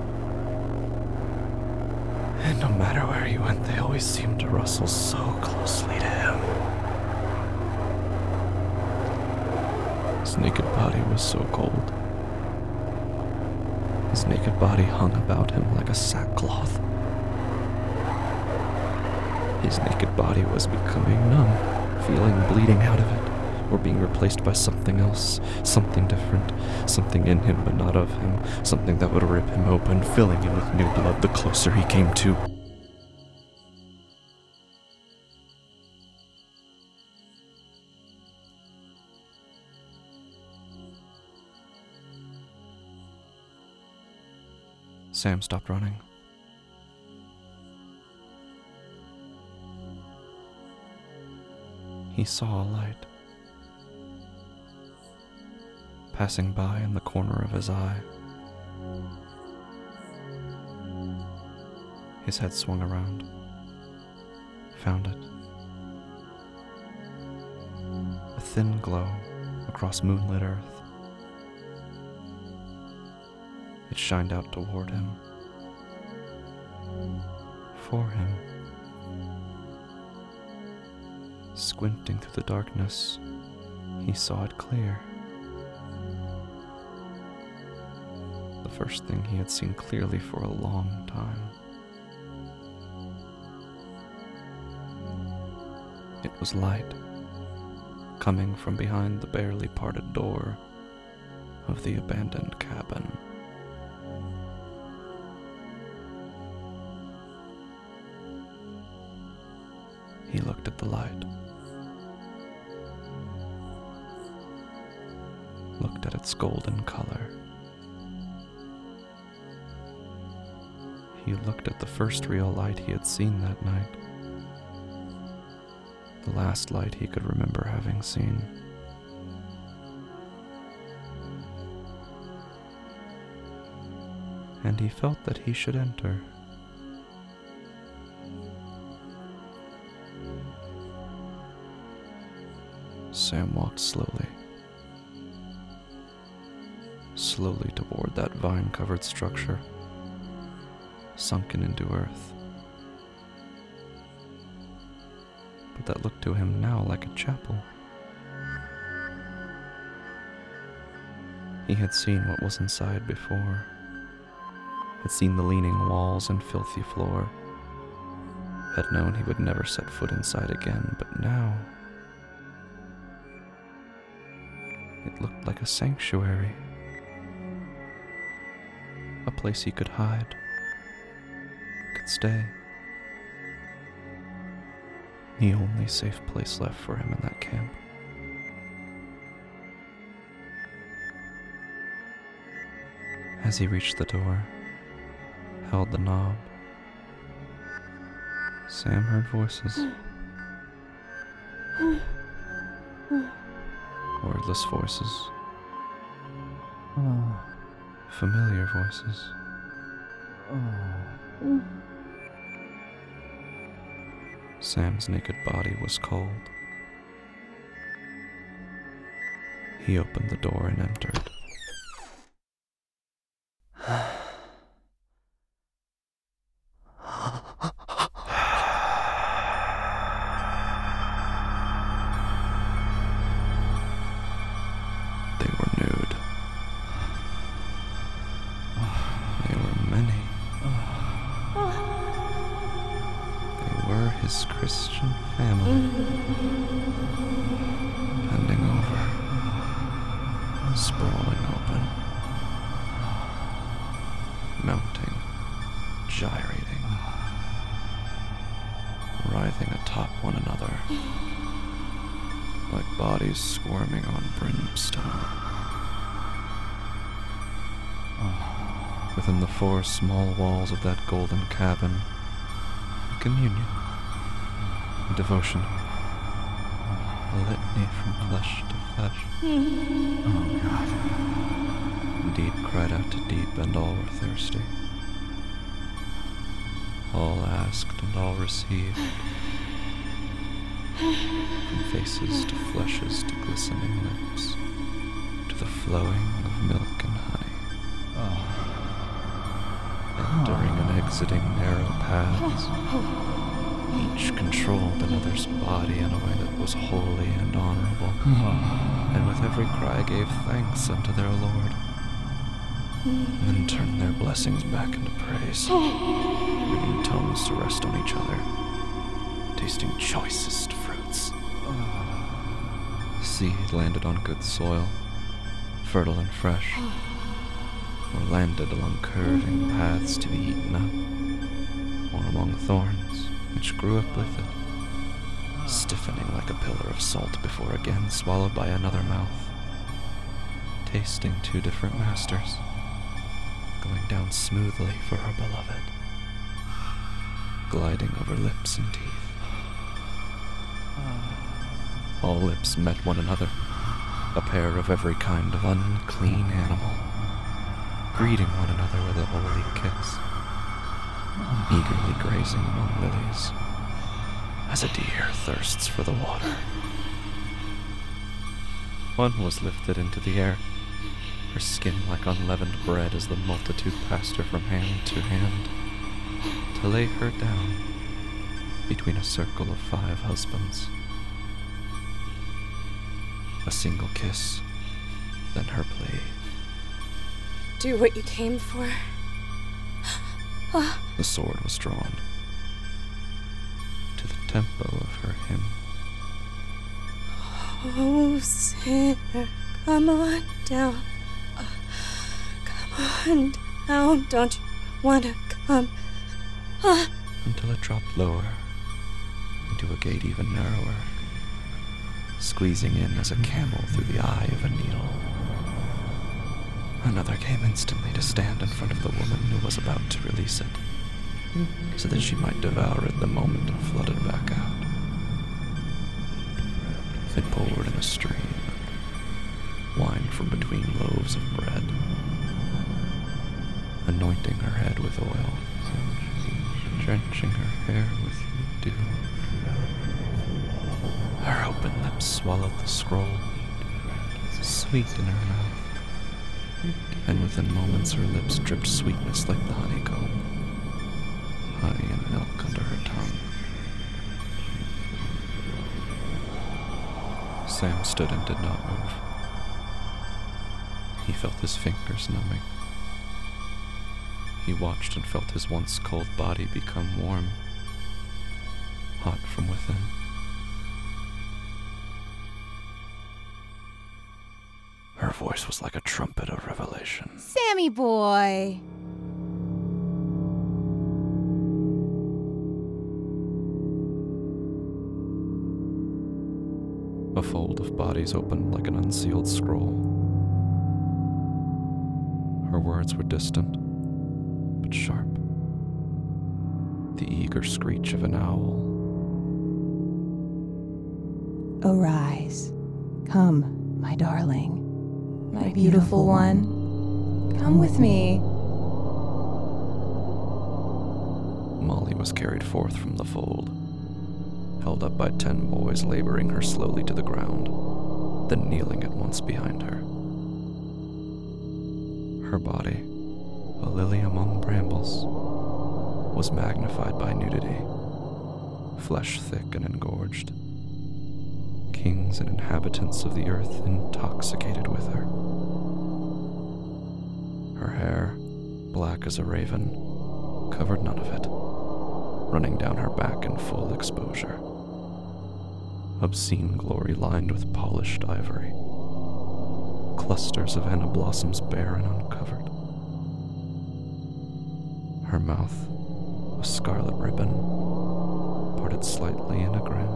And 2.40 2.58
no 2.58 2.70
matter 2.70 3.00
where 3.00 3.26
he 3.26 3.36
went, 3.36 3.64
they 3.64 3.76
always 3.76 4.06
seemed 4.06 4.40
to 4.40 4.48
rustle 4.48 4.86
so 4.86 5.18
closely 5.42 5.98
to 5.98 6.08
him. 6.08 6.38
His 10.20 10.38
naked 10.38 10.64
body 10.74 11.02
was 11.10 11.20
so 11.20 11.46
cold. 11.52 11.92
His 14.16 14.26
naked 14.26 14.58
body 14.58 14.84
hung 14.84 15.12
about 15.12 15.50
him 15.50 15.74
like 15.74 15.90
a 15.90 15.94
sackcloth. 15.94 16.80
His 19.62 19.78
naked 19.80 20.16
body 20.16 20.42
was 20.42 20.66
becoming 20.66 21.28
numb, 21.28 21.52
feeling 22.06 22.34
bleeding 22.48 22.80
out 22.80 22.98
of 22.98 23.12
it, 23.12 23.70
or 23.70 23.76
being 23.76 24.00
replaced 24.00 24.42
by 24.42 24.54
something 24.54 25.00
else, 25.00 25.38
something 25.64 26.08
different, 26.08 26.50
something 26.88 27.26
in 27.26 27.40
him 27.40 27.62
but 27.62 27.76
not 27.76 27.94
of 27.94 28.10
him, 28.10 28.40
something 28.64 28.96
that 29.00 29.12
would 29.12 29.22
rip 29.22 29.50
him 29.50 29.68
open, 29.68 30.02
filling 30.02 30.40
him 30.40 30.54
with 30.54 30.74
new 30.76 30.90
blood 30.94 31.20
the 31.20 31.28
closer 31.28 31.70
he 31.70 31.84
came 31.84 32.10
to. 32.14 32.55
Sam 45.26 45.42
stopped 45.42 45.68
running. 45.68 45.96
He 52.14 52.22
saw 52.22 52.62
a 52.62 52.66
light 52.70 53.06
passing 56.12 56.52
by 56.52 56.78
in 56.78 56.94
the 56.94 57.00
corner 57.00 57.42
of 57.42 57.50
his 57.50 57.68
eye. 57.68 58.00
His 62.24 62.38
head 62.38 62.52
swung 62.52 62.80
around, 62.80 63.28
found 64.76 65.08
it. 65.08 65.18
A 68.36 68.40
thin 68.40 68.78
glow 68.80 69.08
across 69.66 70.04
moonlit 70.04 70.44
earth. 70.44 70.75
It 73.96 74.00
shined 74.00 74.30
out 74.30 74.52
toward 74.52 74.90
him. 74.90 75.10
For 77.76 78.06
him. 78.06 78.28
Squinting 81.54 82.18
through 82.18 82.34
the 82.34 82.42
darkness, 82.42 83.18
he 84.04 84.12
saw 84.12 84.44
it 84.44 84.58
clear. 84.58 85.00
The 88.64 88.68
first 88.68 89.06
thing 89.06 89.24
he 89.24 89.38
had 89.38 89.50
seen 89.50 89.72
clearly 89.72 90.18
for 90.18 90.40
a 90.40 90.52
long 90.52 91.06
time. 91.06 91.40
It 96.22 96.38
was 96.38 96.54
light, 96.54 96.92
coming 98.18 98.54
from 98.56 98.76
behind 98.76 99.22
the 99.22 99.26
barely 99.26 99.68
parted 99.68 100.12
door 100.12 100.58
of 101.66 101.82
the 101.82 101.96
abandoned 101.96 102.58
cabin. 102.58 103.05
first 122.16 122.30
real 122.30 122.50
light 122.52 122.78
he 122.78 122.92
had 122.92 123.06
seen 123.06 123.38
that 123.42 123.62
night. 123.62 123.90
The 126.24 126.30
last 126.30 126.70
light 126.70 126.94
he 126.94 127.06
could 127.06 127.26
remember 127.26 127.68
having 127.70 128.00
seen. 128.00 128.42
And 134.64 134.80
he 134.80 134.88
felt 134.88 135.22
that 135.24 135.36
he 135.36 135.52
should 135.52 135.76
enter. 135.76 136.18
Sam 143.10 143.54
walked 143.54 143.78
slowly. 143.78 144.26
Slowly 147.14 147.70
toward 147.74 148.14
that 148.14 148.32
vine 148.36 148.70
covered 148.70 149.04
structure 149.04 149.60
sunken 151.16 151.62
into 151.62 151.92
earth. 151.92 152.32
But 155.76 155.86
that 155.86 156.04
looked 156.04 156.22
to 156.22 156.34
him 156.34 156.60
now 156.60 156.84
like 156.88 157.06
a 157.06 157.14
chapel. 157.14 157.56
He 161.66 161.74
had 161.74 161.92
seen 161.92 162.26
what 162.28 162.42
was 162.42 162.60
inside 162.60 163.06
before, 163.06 163.66
had 165.02 165.10
seen 165.10 165.36
the 165.36 165.42
leaning 165.42 165.88
walls 165.88 166.30
and 166.30 166.42
filthy 166.42 166.82
floor, 166.82 167.28
had 168.76 168.92
known 168.92 169.14
he 169.14 169.24
would 169.24 169.40
never 169.40 169.64
set 169.64 169.90
foot 169.90 170.12
inside 170.12 170.50
again, 170.50 170.94
but 170.98 171.20
now. 171.20 171.56
It 175.06 175.20
looked 175.20 175.46
like 175.46 175.62
a 175.62 175.66
sanctuary. 175.66 176.52
A 179.26 179.30
place 179.30 179.62
he 179.62 179.70
could 179.70 179.88
hide, 179.88 180.36
could 182.06 182.12
stay. 182.12 182.44
The 185.40 185.52
only 185.54 185.88
safe 185.88 186.24
place 186.26 186.60
left 186.60 186.78
for 186.80 186.96
him 186.96 187.12
in 187.12 187.18
that 187.22 187.40
camp. 187.40 187.72
As 193.42 193.58
he 193.58 193.66
reached 193.66 193.98
the 193.98 194.04
door, 194.04 194.46
held 195.70 195.90
the 195.90 195.98
knob, 195.98 196.36
Sam 198.68 199.02
heard 199.02 199.28
voices. 199.28 199.86
Wordless 204.24 204.64
voices. 204.70 205.30
Familiar 208.10 208.66
voices. 208.72 209.28
Sam's 214.66 215.08
naked 215.08 215.36
body 215.44 215.76
was 215.80 215.96
cold. 215.96 216.28
He 219.86 219.96
opened 219.96 220.28
the 220.28 220.36
door 220.38 220.66
and 220.66 220.80
entered. 220.80 221.35
Like 262.76 262.98
bodies 262.98 263.38
squirming 263.38 264.04
on 264.04 264.22
brimstone. 264.38 265.02
Within 269.16 269.40
the 269.40 269.46
four 269.46 269.82
small 269.82 270.34
walls 270.34 270.72
of 270.72 270.82
that 270.82 270.98
golden 271.06 271.46
cabin, 271.46 272.02
communion, 273.20 273.64
devotion, 275.16 275.62
a 275.62 277.38
litany 277.48 277.86
from 278.02 278.12
flesh 278.28 278.62
to 278.68 278.74
flesh. 278.94 279.24
Mm-hmm. 279.40 280.22
Oh, 280.26 280.44
God. 280.62 282.34
Deep 282.36 282.54
cried 282.64 282.92
out 282.92 283.10
to 283.10 283.20
deep, 283.26 283.56
and 283.56 283.74
all 283.74 283.94
were 283.94 284.12
thirsty. 284.20 284.60
All 287.14 287.40
asked 287.46 288.02
and 288.02 288.16
all 288.16 288.34
received. 288.34 288.98
From 290.98 291.84
faces 291.92 292.46
to 292.46 292.54
fleshes 292.54 293.26
to 293.28 293.34
glistening 293.44 294.00
lips, 294.02 294.56
to 295.50 295.54
the 295.54 295.66
flowing 295.66 296.26
of 296.42 296.62
milk 296.64 297.04
and 297.04 297.16
honey. 297.28 297.56
Entering 300.40 300.78
and 300.78 300.90
exiting 300.98 301.44
narrow 301.58 301.84
paths, 302.00 302.64
each 303.94 304.34
controlled 304.36 305.02
another's 305.02 305.46
body 305.46 305.98
in 305.98 306.10
a 306.10 306.18
way 306.18 306.32
that 306.40 306.58
was 306.58 306.72
holy 306.72 307.28
and 307.28 307.54
honorable, 307.54 308.14
and 308.24 309.28
with 309.28 309.42
every 309.44 309.66
cry 309.66 310.02
gave 310.02 310.28
thanks 310.46 310.88
unto 310.88 311.12
their 311.12 311.28
Lord, 311.28 311.74
and 313.04 313.46
then 313.46 313.66
turned 313.66 314.00
their 314.00 314.12
blessings 314.12 314.64
back 314.64 314.94
into 314.94 315.10
praise, 315.10 315.68
bringing 315.68 317.02
tongues 317.02 317.46
to 317.48 317.54
rest 317.54 317.84
on 317.84 318.02
each 318.02 318.14
other, 318.14 318.38
tasting 319.58 319.94
choicest. 319.98 320.72
Seed 323.36 323.70
landed 323.70 324.06
on 324.06 324.24
good 324.24 324.42
soil, 324.42 324.88
fertile 325.84 326.18
and 326.18 326.30
fresh, 326.30 326.72
or 328.14 328.20
landed 328.30 328.72
along 328.72 328.98
curving 329.02 329.68
paths 329.72 330.16
to 330.16 330.28
be 330.28 330.38
eaten 330.38 330.74
up, 330.74 332.14
or 332.14 332.26
among 332.30 332.54
thorns 332.54 333.28
which 333.54 333.76
grew 333.76 333.98
up 333.98 334.16
with 334.16 334.38
it, 334.38 335.68
stiffening 335.68 336.26
like 336.32 336.48
a 336.48 336.54
pillar 336.54 336.88
of 336.88 337.02
salt 337.02 337.42
before 337.42 337.74
again 337.74 338.08
swallowed 338.08 338.54
by 338.54 338.68
another 338.68 339.02
mouth, 339.02 339.50
tasting 340.86 341.34
two 341.42 341.60
different 341.60 341.98
masters, 341.98 342.56
going 343.84 344.08
down 344.08 344.30
smoothly 344.30 344.94
for 345.10 345.16
her 345.16 345.34
beloved, 345.36 345.82
gliding 347.68 348.12
over 348.18 348.34
lips 348.34 348.78
and 348.78 348.90
teeth. 348.94 349.30
Ah. 350.96 351.35
All 352.22 352.40
lips 352.40 352.76
met 352.76 353.04
one 353.04 353.18
another, 353.18 353.48
a 354.34 354.40
pair 354.40 354.78
of 354.78 354.90
every 354.90 355.14
kind 355.14 355.52
of 355.54 355.64
unclean 355.64 356.50
animal, 356.50 356.90
greeting 358.14 358.46
one 358.46 358.70
another 358.70 359.02
with 359.06 359.16
a 359.18 359.26
holy 359.26 359.62
kiss, 359.74 360.16
eagerly 361.70 362.14
grazing 362.20 362.60
among 362.60 362.98
lilies, 363.00 363.52
as 364.70 364.82
a 364.82 364.88
deer 364.88 365.28
thirsts 365.32 365.86
for 365.86 366.02
the 366.02 366.12
water. 366.12 366.56
One 369.16 369.42
was 369.42 369.62
lifted 369.62 369.98
into 369.98 370.18
the 370.18 370.40
air, 370.40 370.56
her 371.54 371.60
skin 371.60 371.94
like 372.08 372.26
unleavened 372.26 372.76
bread 372.84 373.14
as 373.14 373.28
the 373.28 373.36
multitude 373.36 373.94
passed 374.08 374.36
her 374.36 374.42
from 374.42 374.62
hand 374.62 375.06
to 375.06 375.20
hand, 375.20 375.68
to 376.80 376.88
lay 376.88 377.06
her 377.06 377.30
down 377.30 377.76
between 378.88 379.16
a 379.16 379.24
circle 379.24 379.70
of 379.70 379.78
five 379.78 380.20
husbands. 380.20 380.88
A 383.66 383.70
single 383.70 384.08
kiss, 384.14 384.60
then 385.54 385.64
her 385.64 385.84
plea. 385.84 386.20
Do 387.80 387.96
what 387.98 388.16
you 388.16 388.22
came 388.22 388.58
for. 388.58 388.88
The 391.16 391.24
sword 391.24 391.60
was 391.62 391.76
drawn. 391.78 392.12
To 394.18 394.26
the 394.28 394.34
tempo 394.46 394.84
of 394.84 395.16
her 395.22 395.32
hymn, 395.48 395.62
Oh, 397.98 398.38
sinner, 398.40 399.16
come 399.84 400.08
on 400.10 400.42
down. 400.64 401.00
Come 402.64 402.92
on 403.28 403.54
down. 403.86 404.26
Don't 404.28 404.56
you 404.56 404.62
want 405.02 405.24
to 405.24 405.34
come? 405.66 405.88
Ah, 406.84 407.08
until 407.44 407.70
it 407.70 407.80
dropped 407.80 408.16
lower, 408.16 408.44
into 409.70 409.92
a 409.92 409.96
gate 409.96 410.24
even 410.24 410.52
narrower, 410.52 410.94
squeezing 412.46 412.94
in 412.96 413.18
as 413.18 413.32
a 413.32 413.36
camel 413.36 413.80
through 413.88 414.04
the 414.04 414.20
eye 414.20 414.48
of 414.52 414.64
a 414.64 414.68
needle. 414.68 415.08
Another 417.02 417.34
came 417.36 417.62
instantly 417.64 418.12
to 418.12 418.22
stand 418.22 418.62
in 418.62 418.68
front 418.68 418.92
of 418.92 419.02
the 419.02 419.08
woman 419.08 419.42
who 419.50 419.64
was 419.64 419.78
about 419.78 420.08
to 420.10 420.22
release 420.22 420.60
it, 420.60 420.66
so 421.96 422.06
that 422.06 422.20
she 422.20 422.36
might 422.36 422.60
devour 422.60 423.04
it 423.04 423.18
the 423.18 423.26
moment 423.26 423.68
it 423.68 423.74
flooded 423.86 424.16
back 424.24 424.52
out. 424.52 424.72
It 427.36 427.50
poured 427.50 427.86
in 427.88 427.92
a 427.94 428.02
stream, 428.02 428.54
wine 429.98 430.28
from 430.30 430.48
between 430.48 430.86
loaves 431.00 431.34
of 431.34 431.56
bread, 431.56 431.82
anointing 434.06 434.54
her 434.54 434.78
head 434.78 435.00
with 435.00 435.20
oil, 435.20 435.52
drenching 437.00 437.50
her 437.50 437.92
hair 437.92 438.06
with 438.24 438.40
dew. 438.82 439.15
Her 441.46 441.64
open 441.68 442.02
lips 442.02 442.26
swallowed 442.26 442.76
the 442.80 442.88
scroll, 442.88 443.38
sweet 444.62 445.06
in 445.16 445.26
her 445.26 445.46
mouth. 445.46 446.92
And 447.28 447.40
within 447.40 447.72
moments 447.72 448.14
her 448.14 448.22
lips 448.22 448.58
dripped 448.58 448.88
sweetness 448.88 449.48
like 449.48 449.64
the 449.68 449.72
honeycomb, 449.74 450.28
honey 451.78 452.08
and 452.10 452.30
milk 452.32 452.64
under 452.64 452.80
her 452.80 453.04
tongue. 453.04 453.38
Sam 457.68 458.02
stood 458.02 458.32
and 458.32 458.44
did 458.44 458.60
not 458.60 458.84
move. 458.90 459.12
He 461.28 461.32
felt 461.32 461.60
his 461.60 461.76
fingers 461.76 462.28
numbing. 462.28 462.62
He 464.64 464.74
watched 464.74 465.14
and 465.14 465.24
felt 465.24 465.52
his 465.52 465.70
once 465.70 466.00
cold 466.00 466.26
body 466.36 466.66
become 466.74 467.22
warm, 467.24 467.50
hot 469.20 469.38
from 469.38 469.68
within. 469.68 470.25
Her 475.16 475.30
voice 475.30 475.66
was 475.66 475.80
like 475.80 475.96
a 475.96 476.00
trumpet 476.00 476.50
of 476.50 476.66
revelation. 476.66 477.30
Sammy 477.38 477.88
boy. 477.88 478.80
A 487.36 487.42
fold 487.42 487.80
of 487.80 487.96
bodies 487.96 488.34
opened 488.34 488.74
like 488.74 488.86
an 488.86 488.96
unsealed 488.96 489.48
scroll. 489.48 489.94
Her 492.70 492.80
words 492.80 493.14
were 493.14 493.22
distant, 493.22 493.76
but 494.82 494.92
sharp. 494.94 495.28
The 497.16 497.26
eager 497.30 497.62
screech 497.62 498.12
of 498.12 498.22
an 498.24 498.34
owl. 498.34 498.82
Arise. 501.82 502.72
Come, 503.26 503.98
my 504.00 504.14
darling. 504.16 504.85
My 505.56 505.70
beautiful 505.70 506.26
one. 506.26 507.56
Come 507.58 507.78
with 507.78 507.98
me. 507.98 508.38
Molly 511.84 512.14
was 512.14 512.30
carried 512.30 512.62
forth 512.62 512.96
from 512.96 513.16
the 513.16 513.24
fold, 513.24 513.70
held 514.82 515.02
up 515.02 515.16
by 515.16 515.30
ten 515.30 515.70
boys 515.70 516.04
laboring 516.04 516.50
her 516.50 516.60
slowly 516.60 517.02
to 517.04 517.14
the 517.14 517.22
ground, 517.22 517.68
then 518.50 518.68
kneeling 518.68 519.02
at 519.02 519.10
once 519.10 519.40
behind 519.40 519.82
her. 519.82 519.96
Her 522.50 522.58
body, 522.58 523.00
a 523.82 523.88
lily 523.88 524.20
among 524.20 524.60
brambles, 524.60 525.24
was 526.36 526.52
magnified 526.52 527.18
by 527.18 527.32
nudity, 527.32 527.80
flesh 529.06 529.40
thick 529.40 529.74
and 529.74 529.86
engorged. 529.86 530.52
Kings 531.92 532.38
and 532.38 532.48
inhabitants 532.48 533.24
of 533.24 533.34
the 533.34 533.48
earth 533.48 533.84
intoxicated 533.84 534.86
with 534.86 534.95
as 539.26 539.38
a 539.38 539.44
raven, 539.44 539.90
covered 540.72 541.02
none 541.02 541.18
of 541.18 541.26
it, 541.34 541.46
running 542.52 542.78
down 542.78 542.96
her 542.96 543.10
back 543.10 543.44
in 543.44 543.58
full 543.58 543.92
exposure. 543.92 544.60
Obscene 546.22 546.76
glory 546.76 547.12
lined 547.12 547.50
with 547.50 547.72
polished 547.74 548.24
ivory. 548.28 548.70
Clusters 550.16 550.76
of 550.76 550.84
henna 550.84 551.06
blossoms 551.06 551.60
bare 551.60 551.96
and 551.96 552.06
uncovered. 552.06 552.66
Her 555.28 555.40
mouth, 555.40 555.88
a 556.60 556.64
scarlet 556.64 557.16
ribbon, 557.16 557.50
parted 558.78 559.04
slightly 559.04 559.60
in 559.60 559.74
a 559.74 559.80
grin. 559.80 560.06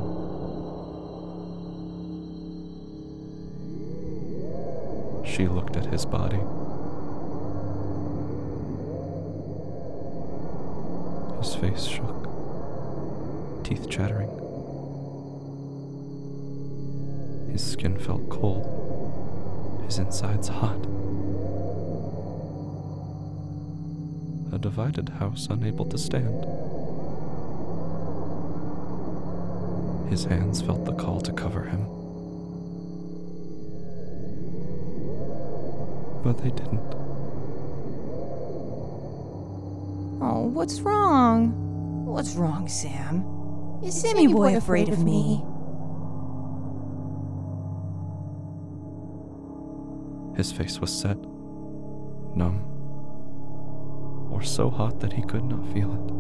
She 5.27 5.49
looked 5.49 5.77
at 5.77 5.87
his 5.87 6.07
body. 6.07 6.41
His 11.41 11.55
face 11.55 11.85
shook, 11.85 13.65
teeth 13.65 13.89
chattering. 13.89 14.29
His 17.51 17.65
skin 17.65 17.99
felt 17.99 18.29
cold, 18.29 19.83
his 19.87 19.99
insides 19.99 20.49
hot. 20.49 20.85
A 24.53 24.59
divided 24.59 25.09
house 25.09 25.47
unable 25.49 25.87
to 25.87 25.97
stand. 25.97 26.45
His 30.11 30.25
hands 30.25 30.61
felt 30.61 30.85
the 30.85 30.93
call 30.93 31.21
to 31.21 31.33
cover 31.33 31.65
him. 31.65 31.87
But 36.23 36.39
they 36.43 36.51
didn't. 36.51 36.95
Oh, 40.23 40.50
what's 40.61 40.83
wrong? 40.83 42.05
What's 42.05 42.35
wrong, 42.35 42.69
Sam? 42.69 43.25
Is 43.83 43.99
Sammy 43.99 44.27
boy 44.27 44.59
afraid 44.59 44.91
of 44.91 45.03
me? 45.03 45.43
His 50.37 50.53
face 50.53 50.79
was 50.79 50.93
set, 50.93 51.17
numb, 52.37 52.61
or 54.31 54.43
so 54.43 54.69
hot 54.69 55.01
that 55.01 55.15
he 55.15 55.23
could 55.23 55.45
not 55.45 55.65
feel 55.73 55.95
it. 55.95 56.11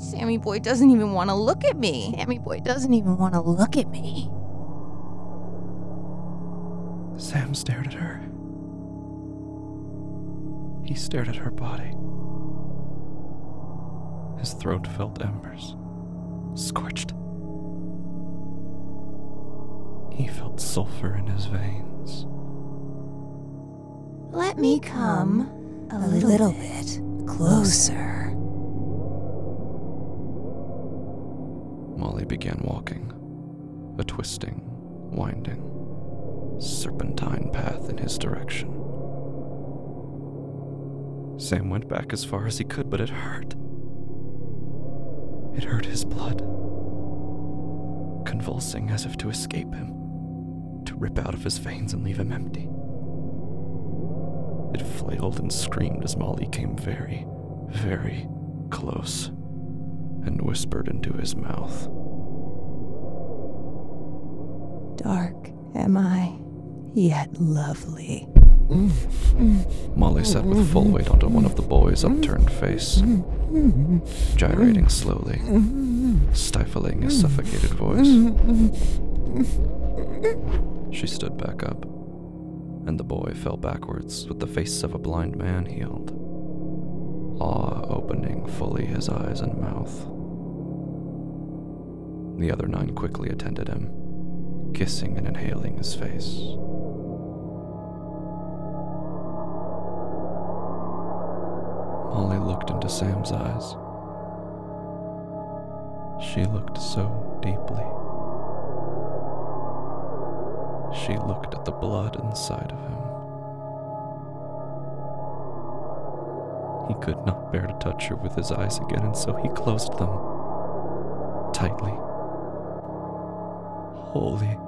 Sammy 0.00 0.38
boy 0.38 0.60
doesn't 0.60 0.92
even 0.92 1.14
want 1.14 1.30
to 1.30 1.34
look 1.34 1.64
at 1.64 1.76
me. 1.76 2.14
Sammy 2.16 2.38
boy 2.38 2.60
doesn't 2.60 2.94
even 2.94 3.18
want 3.18 3.34
to 3.34 3.40
look 3.40 3.76
at 3.76 3.88
me. 3.88 4.30
Sam 7.18 7.56
stared 7.56 7.88
at 7.88 7.94
her. 7.94 8.20
He 10.84 10.94
stared 10.94 11.26
at 11.26 11.34
her 11.34 11.50
body. 11.50 11.92
His 14.46 14.54
throat 14.54 14.86
felt 14.86 15.20
embers, 15.20 15.74
scorched. 16.54 17.10
He 20.16 20.28
felt 20.28 20.60
sulfur 20.60 21.16
in 21.16 21.26
his 21.26 21.46
veins. 21.46 22.26
Let 24.30 24.56
me 24.56 24.78
come 24.78 25.50
a 25.90 25.98
little 25.98 26.52
bit 26.52 27.00
closer. 27.26 28.30
Molly 31.98 32.24
began 32.24 32.60
walking, 32.62 33.12
a 33.98 34.04
twisting, 34.04 34.60
winding, 35.10 36.60
serpentine 36.60 37.50
path 37.52 37.90
in 37.90 37.98
his 37.98 38.16
direction. 38.16 38.68
Sam 41.36 41.68
went 41.68 41.88
back 41.88 42.12
as 42.12 42.24
far 42.24 42.46
as 42.46 42.58
he 42.58 42.64
could, 42.64 42.88
but 42.88 43.00
it 43.00 43.08
hurt. 43.08 43.56
It 45.56 45.64
hurt 45.64 45.86
his 45.86 46.04
blood, 46.04 46.38
convulsing 48.26 48.90
as 48.90 49.06
if 49.06 49.16
to 49.18 49.30
escape 49.30 49.72
him, 49.72 50.82
to 50.84 50.94
rip 50.94 51.18
out 51.18 51.32
of 51.32 51.42
his 51.44 51.56
veins 51.56 51.94
and 51.94 52.04
leave 52.04 52.20
him 52.20 52.30
empty. 52.30 52.68
It 54.74 54.86
flailed 54.86 55.40
and 55.40 55.50
screamed 55.50 56.04
as 56.04 56.16
Molly 56.16 56.48
came 56.52 56.76
very, 56.76 57.26
very 57.68 58.28
close 58.70 59.28
and 60.26 60.42
whispered 60.42 60.88
into 60.88 61.14
his 61.14 61.34
mouth. 61.34 61.84
Dark 64.98 65.48
am 65.74 65.96
I, 65.96 66.36
yet 66.94 67.40
lovely. 67.40 68.28
Molly 68.68 70.24
sat 70.24 70.44
with 70.44 70.72
full 70.72 70.88
weight 70.90 71.08
onto 71.08 71.28
one 71.28 71.44
of 71.44 71.54
the 71.54 71.62
boy's 71.62 72.04
upturned 72.04 72.50
face, 72.50 73.02
gyrating 74.34 74.88
slowly, 74.88 75.40
stifling 76.32 77.02
his 77.02 77.20
suffocated 77.20 77.70
voice. 77.70 78.08
She 80.90 81.06
stood 81.06 81.36
back 81.36 81.62
up, 81.62 81.84
and 81.84 82.98
the 82.98 83.04
boy 83.04 83.34
fell 83.34 83.56
backwards 83.56 84.26
with 84.26 84.40
the 84.40 84.46
face 84.46 84.82
of 84.82 84.94
a 84.94 84.98
blind 84.98 85.36
man 85.36 85.66
healed, 85.66 86.10
awe 87.40 87.86
opening 87.88 88.46
fully 88.48 88.84
his 88.84 89.08
eyes 89.08 89.40
and 89.40 89.60
mouth. 89.60 90.06
The 92.40 92.50
other 92.50 92.66
nine 92.66 92.94
quickly 92.94 93.30
attended 93.30 93.68
him, 93.68 94.72
kissing 94.74 95.16
and 95.16 95.26
inhaling 95.28 95.78
his 95.78 95.94
face. 95.94 96.40
Molly 102.16 102.38
looked 102.38 102.70
into 102.70 102.88
Sam's 102.88 103.30
eyes. 103.30 103.76
She 106.18 106.46
looked 106.46 106.78
so 106.78 107.04
deeply. 107.42 107.84
She 110.96 111.18
looked 111.28 111.54
at 111.54 111.66
the 111.66 111.72
blood 111.72 112.16
inside 112.16 112.72
of 112.72 112.80
him. 112.80 112.96
He 116.88 116.94
could 117.04 117.26
not 117.26 117.52
bear 117.52 117.66
to 117.66 117.74
touch 117.80 118.06
her 118.06 118.16
with 118.16 118.34
his 118.34 118.50
eyes 118.50 118.78
again, 118.78 119.04
and 119.04 119.14
so 119.14 119.34
he 119.36 119.50
closed 119.50 119.98
them 119.98 120.08
tightly. 121.52 121.92
holy. 124.16 124.65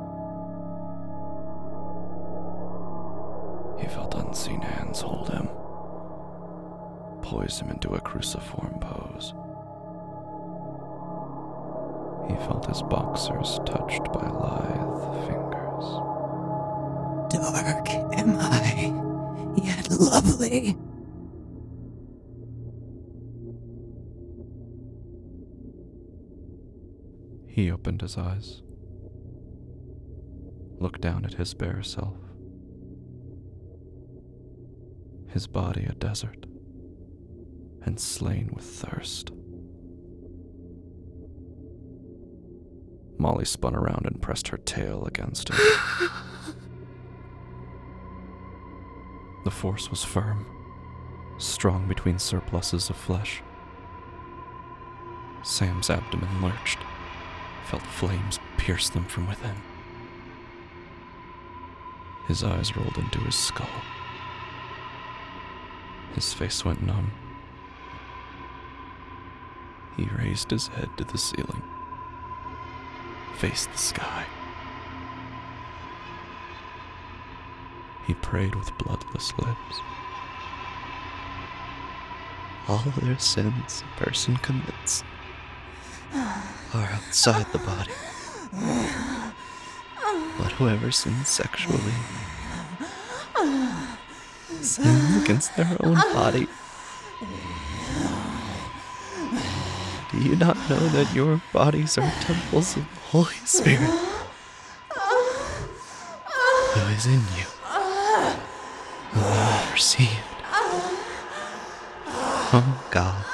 Him 7.57 7.71
into 7.71 7.95
a 7.95 8.01
cruciform 8.01 8.79
pose. 8.81 9.33
He 12.29 12.37
felt 12.47 12.67
his 12.67 12.83
boxers 12.83 13.59
touched 13.65 14.05
by 14.13 14.29
lithe 14.29 15.27
fingers. 15.27 15.85
Dark 17.31 17.89
am 18.19 18.37
I, 18.39 18.93
yet 19.63 19.91
lovely. 19.91 20.77
He 27.47 27.71
opened 27.71 28.03
his 28.03 28.17
eyes, 28.19 28.63
looked 30.79 31.01
down 31.01 31.25
at 31.25 31.35
his 31.35 31.55
bare 31.55 31.83
self, 31.83 32.17
his 35.29 35.47
body 35.47 35.85
a 35.85 35.95
desert, 35.95 36.47
and 37.85 37.99
slain 37.99 38.51
with 38.53 38.64
thirst. 38.64 39.31
Molly 43.19 43.45
spun 43.45 43.75
around 43.75 44.07
and 44.07 44.23
pressed 44.23 44.49
her 44.49 44.59
tail 44.59 45.05
against 45.05 45.49
him. 45.49 45.57
the 49.45 49.51
force 49.51 49.91
was 49.91 50.05
firm, 50.05 50.47
strong 51.38 51.88
between 51.88 52.19
surpluses 52.19 52.91
of 52.91 52.97
flesh. 52.97 53.43
Sam's 55.43 55.91
abdomen 55.91 56.43
lurched, 56.43 56.79
felt 57.67 57.83
flames 57.83 58.38
pierce 58.57 58.88
them 58.88 59.05
from 59.07 59.27
within. 59.27 59.57
His 62.29 62.45
eyes 62.45 62.77
rolled 62.77 62.99
into 62.99 63.19
his 63.21 63.35
skull. 63.35 63.67
His 66.14 66.33
face 66.35 66.64
went 66.64 66.83
numb. 66.83 67.11
He 69.99 70.09
raised 70.17 70.53
his 70.53 70.69
head 70.69 70.91
to 70.97 71.03
the 71.03 71.19
ceiling, 71.19 71.61
faced 73.35 73.73
the 73.73 73.79
sky. 73.79 74.25
He 78.07 78.15
prayed 78.15 78.55
with 78.55 78.79
bloodless 78.79 79.37
lips. 79.39 79.81
All 82.69 82.85
other 82.97 83.19
sins 83.19 83.83
a 83.83 84.05
person 84.05 84.37
commits 84.37 85.03
are 86.15 86.91
outside 86.93 87.47
the 87.53 87.59
body. 87.59 87.93
But 90.39 90.53
whoever 90.53 90.93
sins 90.93 91.29
sexually 91.29 91.93
sins 94.61 95.23
against 95.25 95.57
their 95.57 95.77
own 95.81 95.97
body. 96.15 96.47
Do 100.18 100.24
you 100.24 100.35
not 100.35 100.57
know 100.68 100.81
that 100.81 101.14
your 101.14 101.40
bodies 101.52 101.96
are 101.96 102.11
temples 102.22 102.76
of 102.76 102.83
the 102.83 103.00
Holy 103.11 103.35
Spirit 103.44 103.88
who 106.72 106.81
is 106.92 107.07
in 107.07 107.20
you, 107.37 107.46
who 109.12 109.20
you 109.20 109.72
received 109.72 110.11
from 112.50 112.74
God? 112.90 113.24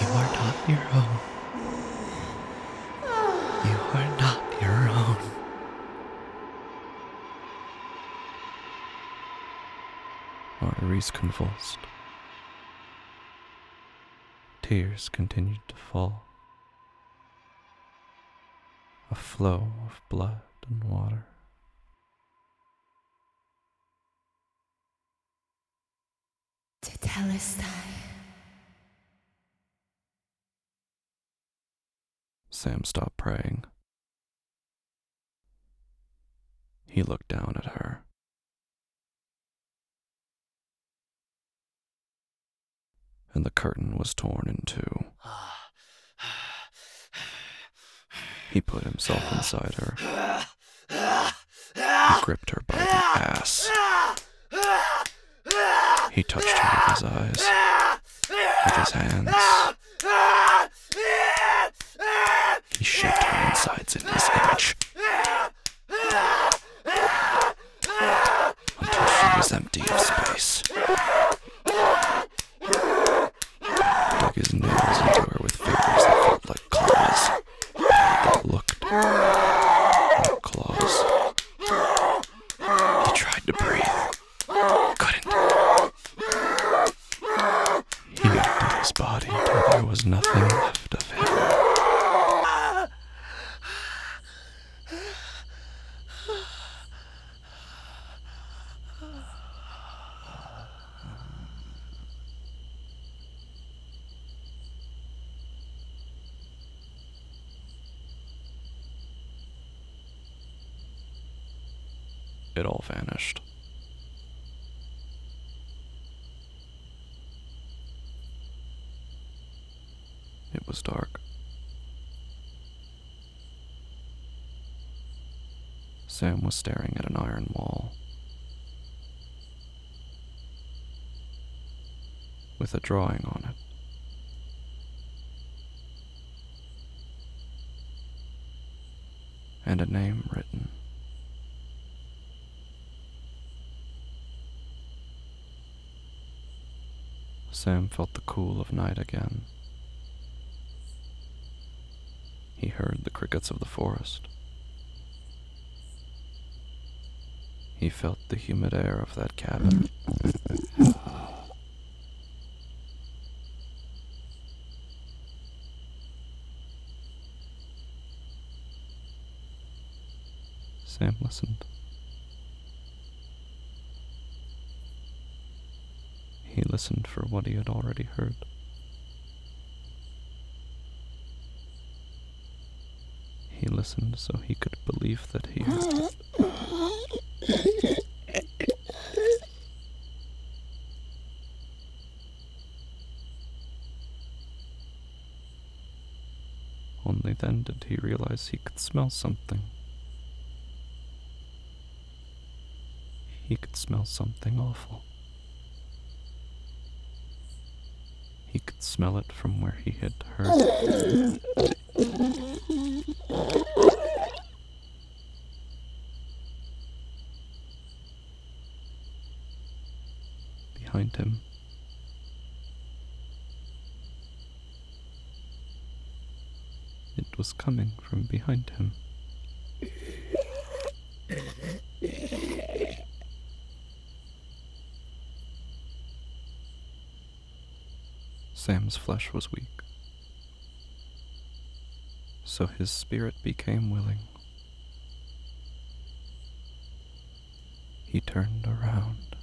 You 0.00 0.08
are 0.16 0.30
not 0.32 0.56
your 0.66 0.86
own. 0.94 1.18
You 3.66 3.76
are 3.92 4.10
not 4.18 4.40
your 4.62 4.88
own. 4.88 5.16
Arteries 10.62 11.10
convulsed. 11.10 11.89
Tears 14.70 15.08
continued 15.08 15.66
to 15.66 15.74
fall. 15.74 16.22
A 19.10 19.16
flow 19.16 19.66
of 19.84 20.00
blood 20.08 20.42
and 20.68 20.84
water. 20.84 21.26
Tetelestai. 26.82 27.64
Sam 32.50 32.84
stopped 32.84 33.16
praying. 33.16 33.64
He 36.86 37.02
looked 37.02 37.26
down 37.26 37.54
at 37.56 37.72
her. 37.72 38.04
And 43.32 43.46
the 43.46 43.50
curtain 43.50 43.96
was 43.96 44.12
torn 44.12 44.46
in 44.48 44.62
two. 44.66 45.04
He 48.50 48.60
put 48.60 48.82
himself 48.82 49.32
inside 49.32 49.74
her. 49.74 49.96
He 51.76 52.20
gripped 52.22 52.50
her 52.50 52.62
by 52.66 52.76
the 52.76 52.90
ass. 52.90 53.70
He 56.10 56.24
touched 56.24 56.58
her 56.58 56.88
with 56.88 56.98
his 56.98 57.04
eyes, 57.04 57.48
with 58.64 58.76
his 58.76 58.90
hands. 58.90 59.34
He 62.76 62.84
shaped 62.84 63.22
her 63.22 63.48
insides 63.48 63.94
in 63.94 64.02
his 64.08 64.28
image. 64.34 64.76
Until 68.80 69.06
she 69.06 69.26
was 69.36 69.52
empty 69.52 69.82
of 69.82 70.00
space. 70.00 70.62
His 74.40 74.54
nails 74.54 74.98
into 75.00 75.20
her 75.20 75.38
with 75.40 75.56
fingers 75.56 75.76
that 75.76 76.16
felt 76.24 76.48
like 76.48 76.70
claws. 76.70 77.30
That 77.76 78.42
looked 78.46 78.82
like 78.82 80.42
claws. 80.42 80.94
He 83.06 83.12
tried 83.14 83.44
to 83.46 83.52
breathe. 83.52 83.96
Couldn't. 84.98 85.24
He 88.18 88.28
emptied 88.28 88.78
his 88.78 88.92
body 88.92 89.26
till 89.26 89.62
there 89.72 89.84
was 89.84 90.06
nothing 90.06 90.42
left 90.42 90.94
of 90.94 91.10
him. 91.10 91.26
It 112.56 112.66
all 112.66 112.84
vanished. 112.86 113.40
It 120.52 120.66
was 120.66 120.82
dark. 120.82 121.20
Sam 126.20 126.42
was 126.42 126.54
staring 126.54 126.92
at 126.98 127.08
an 127.08 127.16
iron 127.16 127.50
wall. 127.54 127.92
With 132.58 132.74
a 132.74 132.80
drawing 132.80 133.24
on 133.24 133.48
it. 133.48 133.56
And 139.64 139.80
a 139.80 139.86
name 139.86 140.28
written. 140.30 140.68
Sam 147.50 147.88
felt 147.88 148.12
the 148.12 148.20
cool 148.26 148.60
of 148.60 148.74
night 148.74 148.98
again. 148.98 149.46
He 152.56 152.68
heard 152.68 153.00
the 153.04 153.10
crickets 153.10 153.50
of 153.50 153.58
the 153.58 153.64
forest. 153.64 154.28
He 157.80 157.88
felt 157.88 158.18
the 158.28 158.36
humid 158.36 158.74
air 158.74 158.98
of 159.00 159.14
that 159.14 159.36
cabin. 159.36 159.88
Sam 170.84 171.16
listened. 171.22 171.64
He 176.44 176.60
listened 176.68 177.06
for 177.08 177.22
what 177.22 177.46
he 177.46 177.54
had 177.54 177.70
already 177.70 178.04
heard. 178.04 178.36
He 183.48 183.66
listened 183.68 184.18
so 184.18 184.36
he 184.44 184.54
could 184.54 184.76
believe 184.84 185.32
that 185.32 185.46
he 185.46 185.62
had. 185.62 186.10
Then 197.40 197.62
did 197.62 197.86
he 197.88 197.96
realize 197.96 198.48
he 198.48 198.58
could 198.58 198.78
smell 198.78 199.08
something. 199.08 199.62
He 203.42 203.56
could 203.56 203.76
smell 203.76 204.04
something 204.04 204.60
awful. 204.60 205.02
He 208.46 208.58
could 208.58 208.82
smell 208.82 209.16
it 209.16 209.32
from 209.32 209.62
where 209.62 209.78
he 209.82 209.92
had 209.92 210.12
heard. 210.36 211.40
Behind 220.74 221.16
him, 221.16 221.40
was 227.36 227.52
coming 227.52 227.92
from 228.02 228.22
behind 228.22 228.70
him. 228.70 228.92
Sam's 238.54 238.96
flesh 238.96 239.32
was 239.32 239.50
weak, 239.50 239.64
so 242.44 242.66
his 242.66 242.90
spirit 242.90 243.34
became 243.42 243.90
willing. 243.90 244.18
He 248.04 248.20
turned 248.20 248.66
around. 248.66 249.36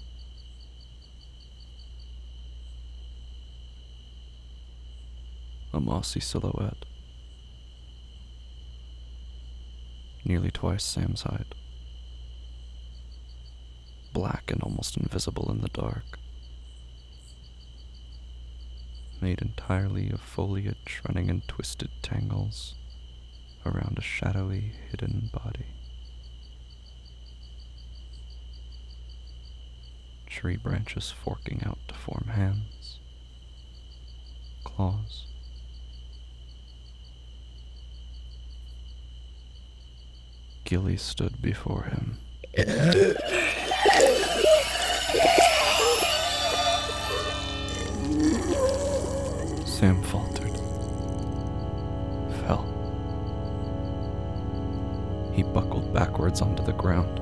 A 5.74 5.80
mossy 5.80 6.20
silhouette, 6.20 6.86
nearly 10.28 10.52
twice 10.52 10.84
Sam's 10.84 11.22
height, 11.22 11.56
black 14.14 14.52
and 14.52 14.62
almost 14.62 14.98
invisible 14.98 15.50
in 15.50 15.62
the 15.62 15.70
dark 15.70 16.20
made 19.22 19.42
entirely 19.42 20.12
of 20.12 20.22
foliage 20.22 21.02
running 21.08 21.30
in 21.30 21.42
twisted 21.48 21.90
tangles 22.02 22.76
around 23.66 23.98
a 23.98 24.02
shadowy, 24.02 24.74
hidden 24.90 25.30
body. 25.34 25.66
Tree 30.28 30.58
branches 30.58 31.12
forking 31.12 31.64
out 31.66 31.80
to 31.88 31.96
form 31.96 32.30
hands, 32.34 33.00
claws. 34.64 35.26
Gilly 40.68 40.98
stood 40.98 41.42
before 41.42 41.84
him. 41.84 42.18
Sam 49.66 50.04
faltered. 50.04 50.58
Fell. 52.42 52.66
He 55.34 55.44
buckled 55.44 55.94
backwards 55.94 56.42
onto 56.42 56.66
the 56.66 56.74
ground. 56.74 57.18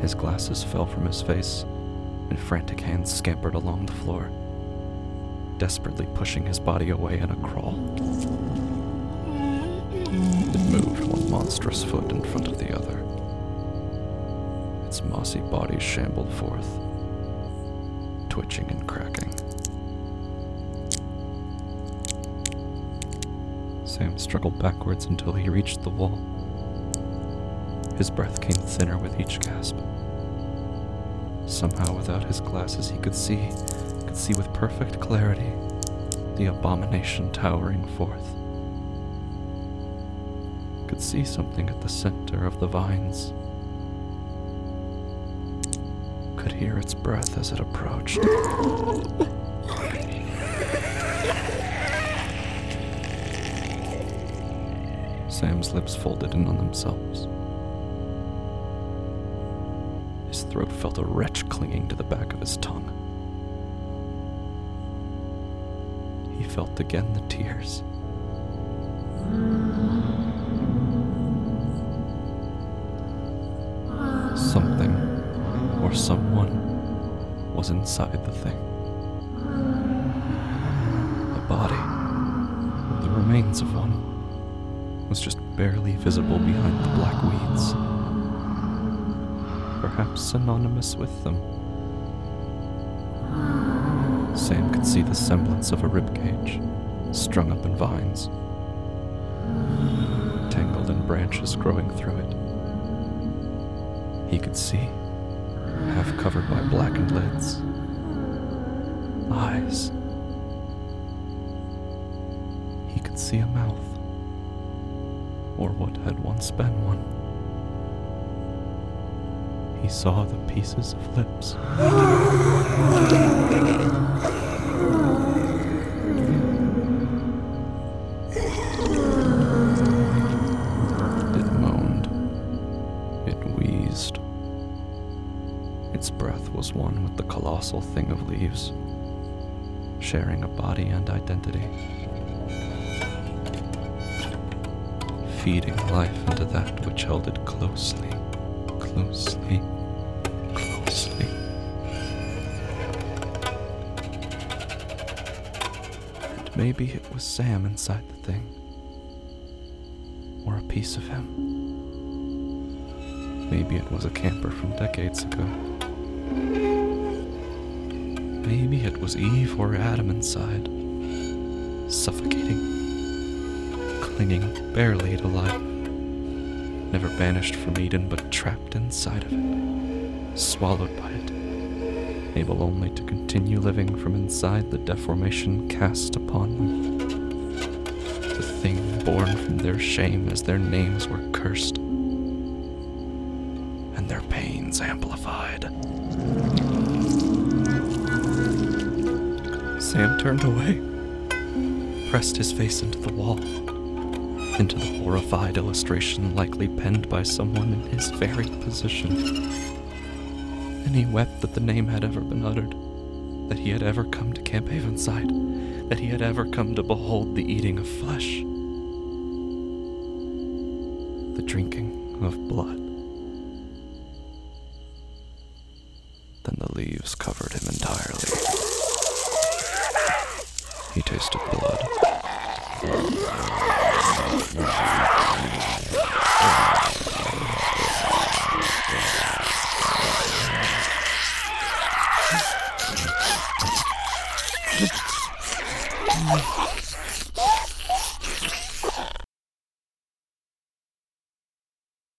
His 0.00 0.14
glasses 0.14 0.62
fell 0.62 0.86
from 0.86 1.06
his 1.06 1.20
face, 1.20 1.64
and 2.28 2.38
frantic 2.38 2.78
hands 2.78 3.12
scampered 3.12 3.56
along 3.56 3.86
the 3.86 3.92
floor, 3.94 4.30
desperately 5.58 6.06
pushing 6.14 6.46
his 6.46 6.60
body 6.60 6.90
away 6.90 7.18
in 7.18 7.32
a 7.32 7.36
crawl. 7.38 8.79
It 10.12 10.70
moved 10.70 11.04
one 11.04 11.30
monstrous 11.30 11.84
foot 11.84 12.10
in 12.10 12.20
front 12.22 12.48
of 12.48 12.58
the 12.58 12.74
other. 12.76 12.98
Its 14.84 15.04
mossy 15.04 15.38
body 15.38 15.78
shambled 15.78 16.32
forth, 16.32 16.80
twitching 18.28 18.68
and 18.70 18.88
cracking. 18.88 19.32
Sam 23.84 24.18
struggled 24.18 24.58
backwards 24.58 25.04
until 25.04 25.32
he 25.32 25.48
reached 25.48 25.82
the 25.82 25.90
wall. 25.90 26.18
His 27.96 28.10
breath 28.10 28.40
came 28.40 28.50
thinner 28.50 28.98
with 28.98 29.20
each 29.20 29.38
gasp. 29.38 29.76
Somehow, 31.46 31.94
without 31.94 32.24
his 32.24 32.40
glasses, 32.40 32.90
he 32.90 32.98
could 32.98 33.14
see, 33.14 33.50
could 34.06 34.16
see 34.16 34.34
with 34.34 34.52
perfect 34.54 34.98
clarity, 34.98 35.52
the 36.34 36.46
abomination 36.46 37.30
towering 37.30 37.86
forth. 37.96 38.39
Could 41.00 41.06
see 41.06 41.24
something 41.24 41.70
at 41.70 41.80
the 41.80 41.88
center 41.88 42.44
of 42.44 42.60
the 42.60 42.66
vines. 42.66 43.32
Could 46.36 46.52
hear 46.52 46.76
its 46.76 46.92
breath 46.92 47.38
as 47.38 47.52
it 47.52 47.58
approached. 47.58 48.22
Sam's 55.30 55.72
lips 55.72 55.96
folded 55.96 56.34
in 56.34 56.46
on 56.46 56.58
themselves. 56.58 57.26
His 60.28 60.42
throat 60.52 60.70
felt 60.70 60.98
a 60.98 61.04
retch 61.06 61.48
clinging 61.48 61.88
to 61.88 61.96
the 61.96 62.04
back 62.04 62.34
of 62.34 62.40
his 62.40 62.58
tongue. 62.58 62.84
He 66.36 66.44
felt 66.44 66.78
again 66.78 67.10
the 67.14 67.22
tears. 67.22 67.82
Inside 77.70 78.24
the 78.24 78.32
thing. 78.32 78.56
A 81.36 81.40
body, 81.48 81.82
the 83.02 83.10
remains 83.10 83.60
of 83.60 83.74
one 83.74 85.08
was 85.08 85.20
just 85.20 85.38
barely 85.56 85.96
visible 85.96 86.38
behind 86.38 86.84
the 86.84 86.88
black 86.96 87.22
weeds. 87.22 87.72
Perhaps 89.80 90.20
synonymous 90.22 90.94
with 90.96 91.24
them. 91.24 91.36
Sam 94.36 94.70
could 94.72 94.86
see 94.86 95.02
the 95.02 95.14
semblance 95.14 95.72
of 95.72 95.82
a 95.84 95.88
ribcage, 95.88 96.60
strung 97.14 97.50
up 97.50 97.64
in 97.66 97.76
vines, 97.76 98.28
tangled 100.52 100.90
in 100.90 101.06
branches 101.06 101.56
growing 101.56 101.90
through 101.96 102.16
it. 102.16 102.36
He 104.30 104.38
could 104.38 104.56
see, 104.56 104.88
half 105.88 106.16
covered 106.18 106.48
by 106.48 106.60
blackened 106.62 107.10
lids, 107.12 107.60
eyes. 109.32 109.92
He 112.88 113.00
could 113.00 113.18
see 113.18 113.38
a 113.38 113.46
mouth 113.46 113.98
or 115.58 115.70
what 115.70 115.96
had 115.98 116.18
once 116.20 116.50
been 116.50 116.74
one. 116.84 117.04
He 119.82 119.88
saw 119.88 120.24
the 120.24 120.38
pieces 120.52 120.94
of 120.94 121.16
lips. 121.16 121.56
One 136.74 137.02
with 137.02 137.16
the 137.16 137.24
colossal 137.24 137.80
thing 137.80 138.10
of 138.10 138.28
leaves, 138.28 138.72
sharing 139.98 140.44
a 140.44 140.48
body 140.48 140.88
and 140.88 141.10
identity. 141.10 141.68
feeding 145.42 145.76
life 145.86 146.28
into 146.28 146.44
that 146.44 146.84
which 146.84 147.04
held 147.04 147.26
it 147.26 147.44
closely, 147.46 148.10
closely, 148.78 149.62
closely. 150.54 151.26
And 156.36 156.56
maybe 156.56 156.92
it 156.92 157.10
was 157.14 157.24
Sam 157.24 157.64
inside 157.64 158.06
the 158.10 158.16
thing, 158.26 158.44
or 160.46 160.58
a 160.58 160.62
piece 160.64 160.98
of 160.98 161.08
him. 161.08 161.24
Maybe 163.50 163.76
it 163.76 163.90
was 163.90 164.04
a 164.04 164.10
camper 164.10 164.50
from 164.50 164.76
decades 164.76 165.22
ago. 165.22 165.69
Maybe 168.50 168.82
it 168.82 168.98
was 169.00 169.16
Eve 169.16 169.58
or 169.60 169.76
Adam 169.76 170.10
inside, 170.10 170.68
suffocating 171.88 172.58
clinging 174.02 174.74
barely 174.74 175.16
to 175.16 175.28
life. 175.28 175.60
Never 176.90 177.08
banished 177.10 177.54
from 177.54 177.78
Eden, 177.78 178.08
but 178.08 178.32
trapped 178.32 178.74
inside 178.74 179.22
of 179.22 179.32
it, 179.32 180.36
swallowed 180.36 180.96
by 180.96 181.12
it, 181.12 181.30
able 182.36 182.64
only 182.64 182.90
to 182.90 183.04
continue 183.04 183.60
living 183.60 183.96
from 183.96 184.16
inside 184.16 184.72
the 184.72 184.78
deformation 184.78 185.68
cast 185.68 186.16
upon 186.16 186.56
them. 186.56 186.98
The 188.18 188.42
thing 188.42 188.98
born 189.04 189.36
from 189.36 189.58
their 189.58 189.78
shame 189.78 190.28
as 190.28 190.42
their 190.42 190.58
names 190.58 191.06
were 191.06 191.22
cursed, 191.30 191.78
and 191.78 192.98
their 194.08 194.22
pains 194.22 194.80
amplified. 194.80 195.70
Sam 199.90 200.18
turned 200.18 200.44
away, 200.44 200.80
pressed 202.10 202.36
his 202.36 202.52
face 202.52 202.80
into 202.80 203.00
the 203.00 203.12
wall, 203.12 203.40
into 204.56 204.76
the 204.76 204.98
horrified 205.00 205.56
illustration 205.56 206.32
likely 206.36 206.68
penned 206.68 207.08
by 207.08 207.24
someone 207.24 207.72
in 207.72 207.82
his 207.90 208.08
very 208.10 208.44
position. 208.44 209.16
And 210.86 210.94
he 210.94 211.06
wept 211.06 211.40
that 211.40 211.54
the 211.54 211.60
name 211.60 211.88
had 211.88 212.04
ever 212.04 212.20
been 212.20 212.44
uttered, 212.44 212.70
that 213.48 213.58
he 213.58 213.70
had 213.70 213.82
ever 213.82 214.04
come 214.04 214.32
to 214.32 214.40
Camp 214.42 214.68
Havenside, 214.68 215.88
that 215.88 215.98
he 215.98 216.06
had 216.06 216.22
ever 216.22 216.44
come 216.44 216.76
to 216.76 216.84
behold 216.84 217.34
the 217.34 217.52
eating 217.52 217.76
of 217.76 217.88
flesh, 217.88 218.36
the 221.34 221.42
drinking 221.44 222.16
of 222.22 222.46
blood. 222.46 222.76
Then 226.44 226.58
the 226.58 226.72
leaves 226.74 227.16
covered 227.16 227.54
him 227.54 227.69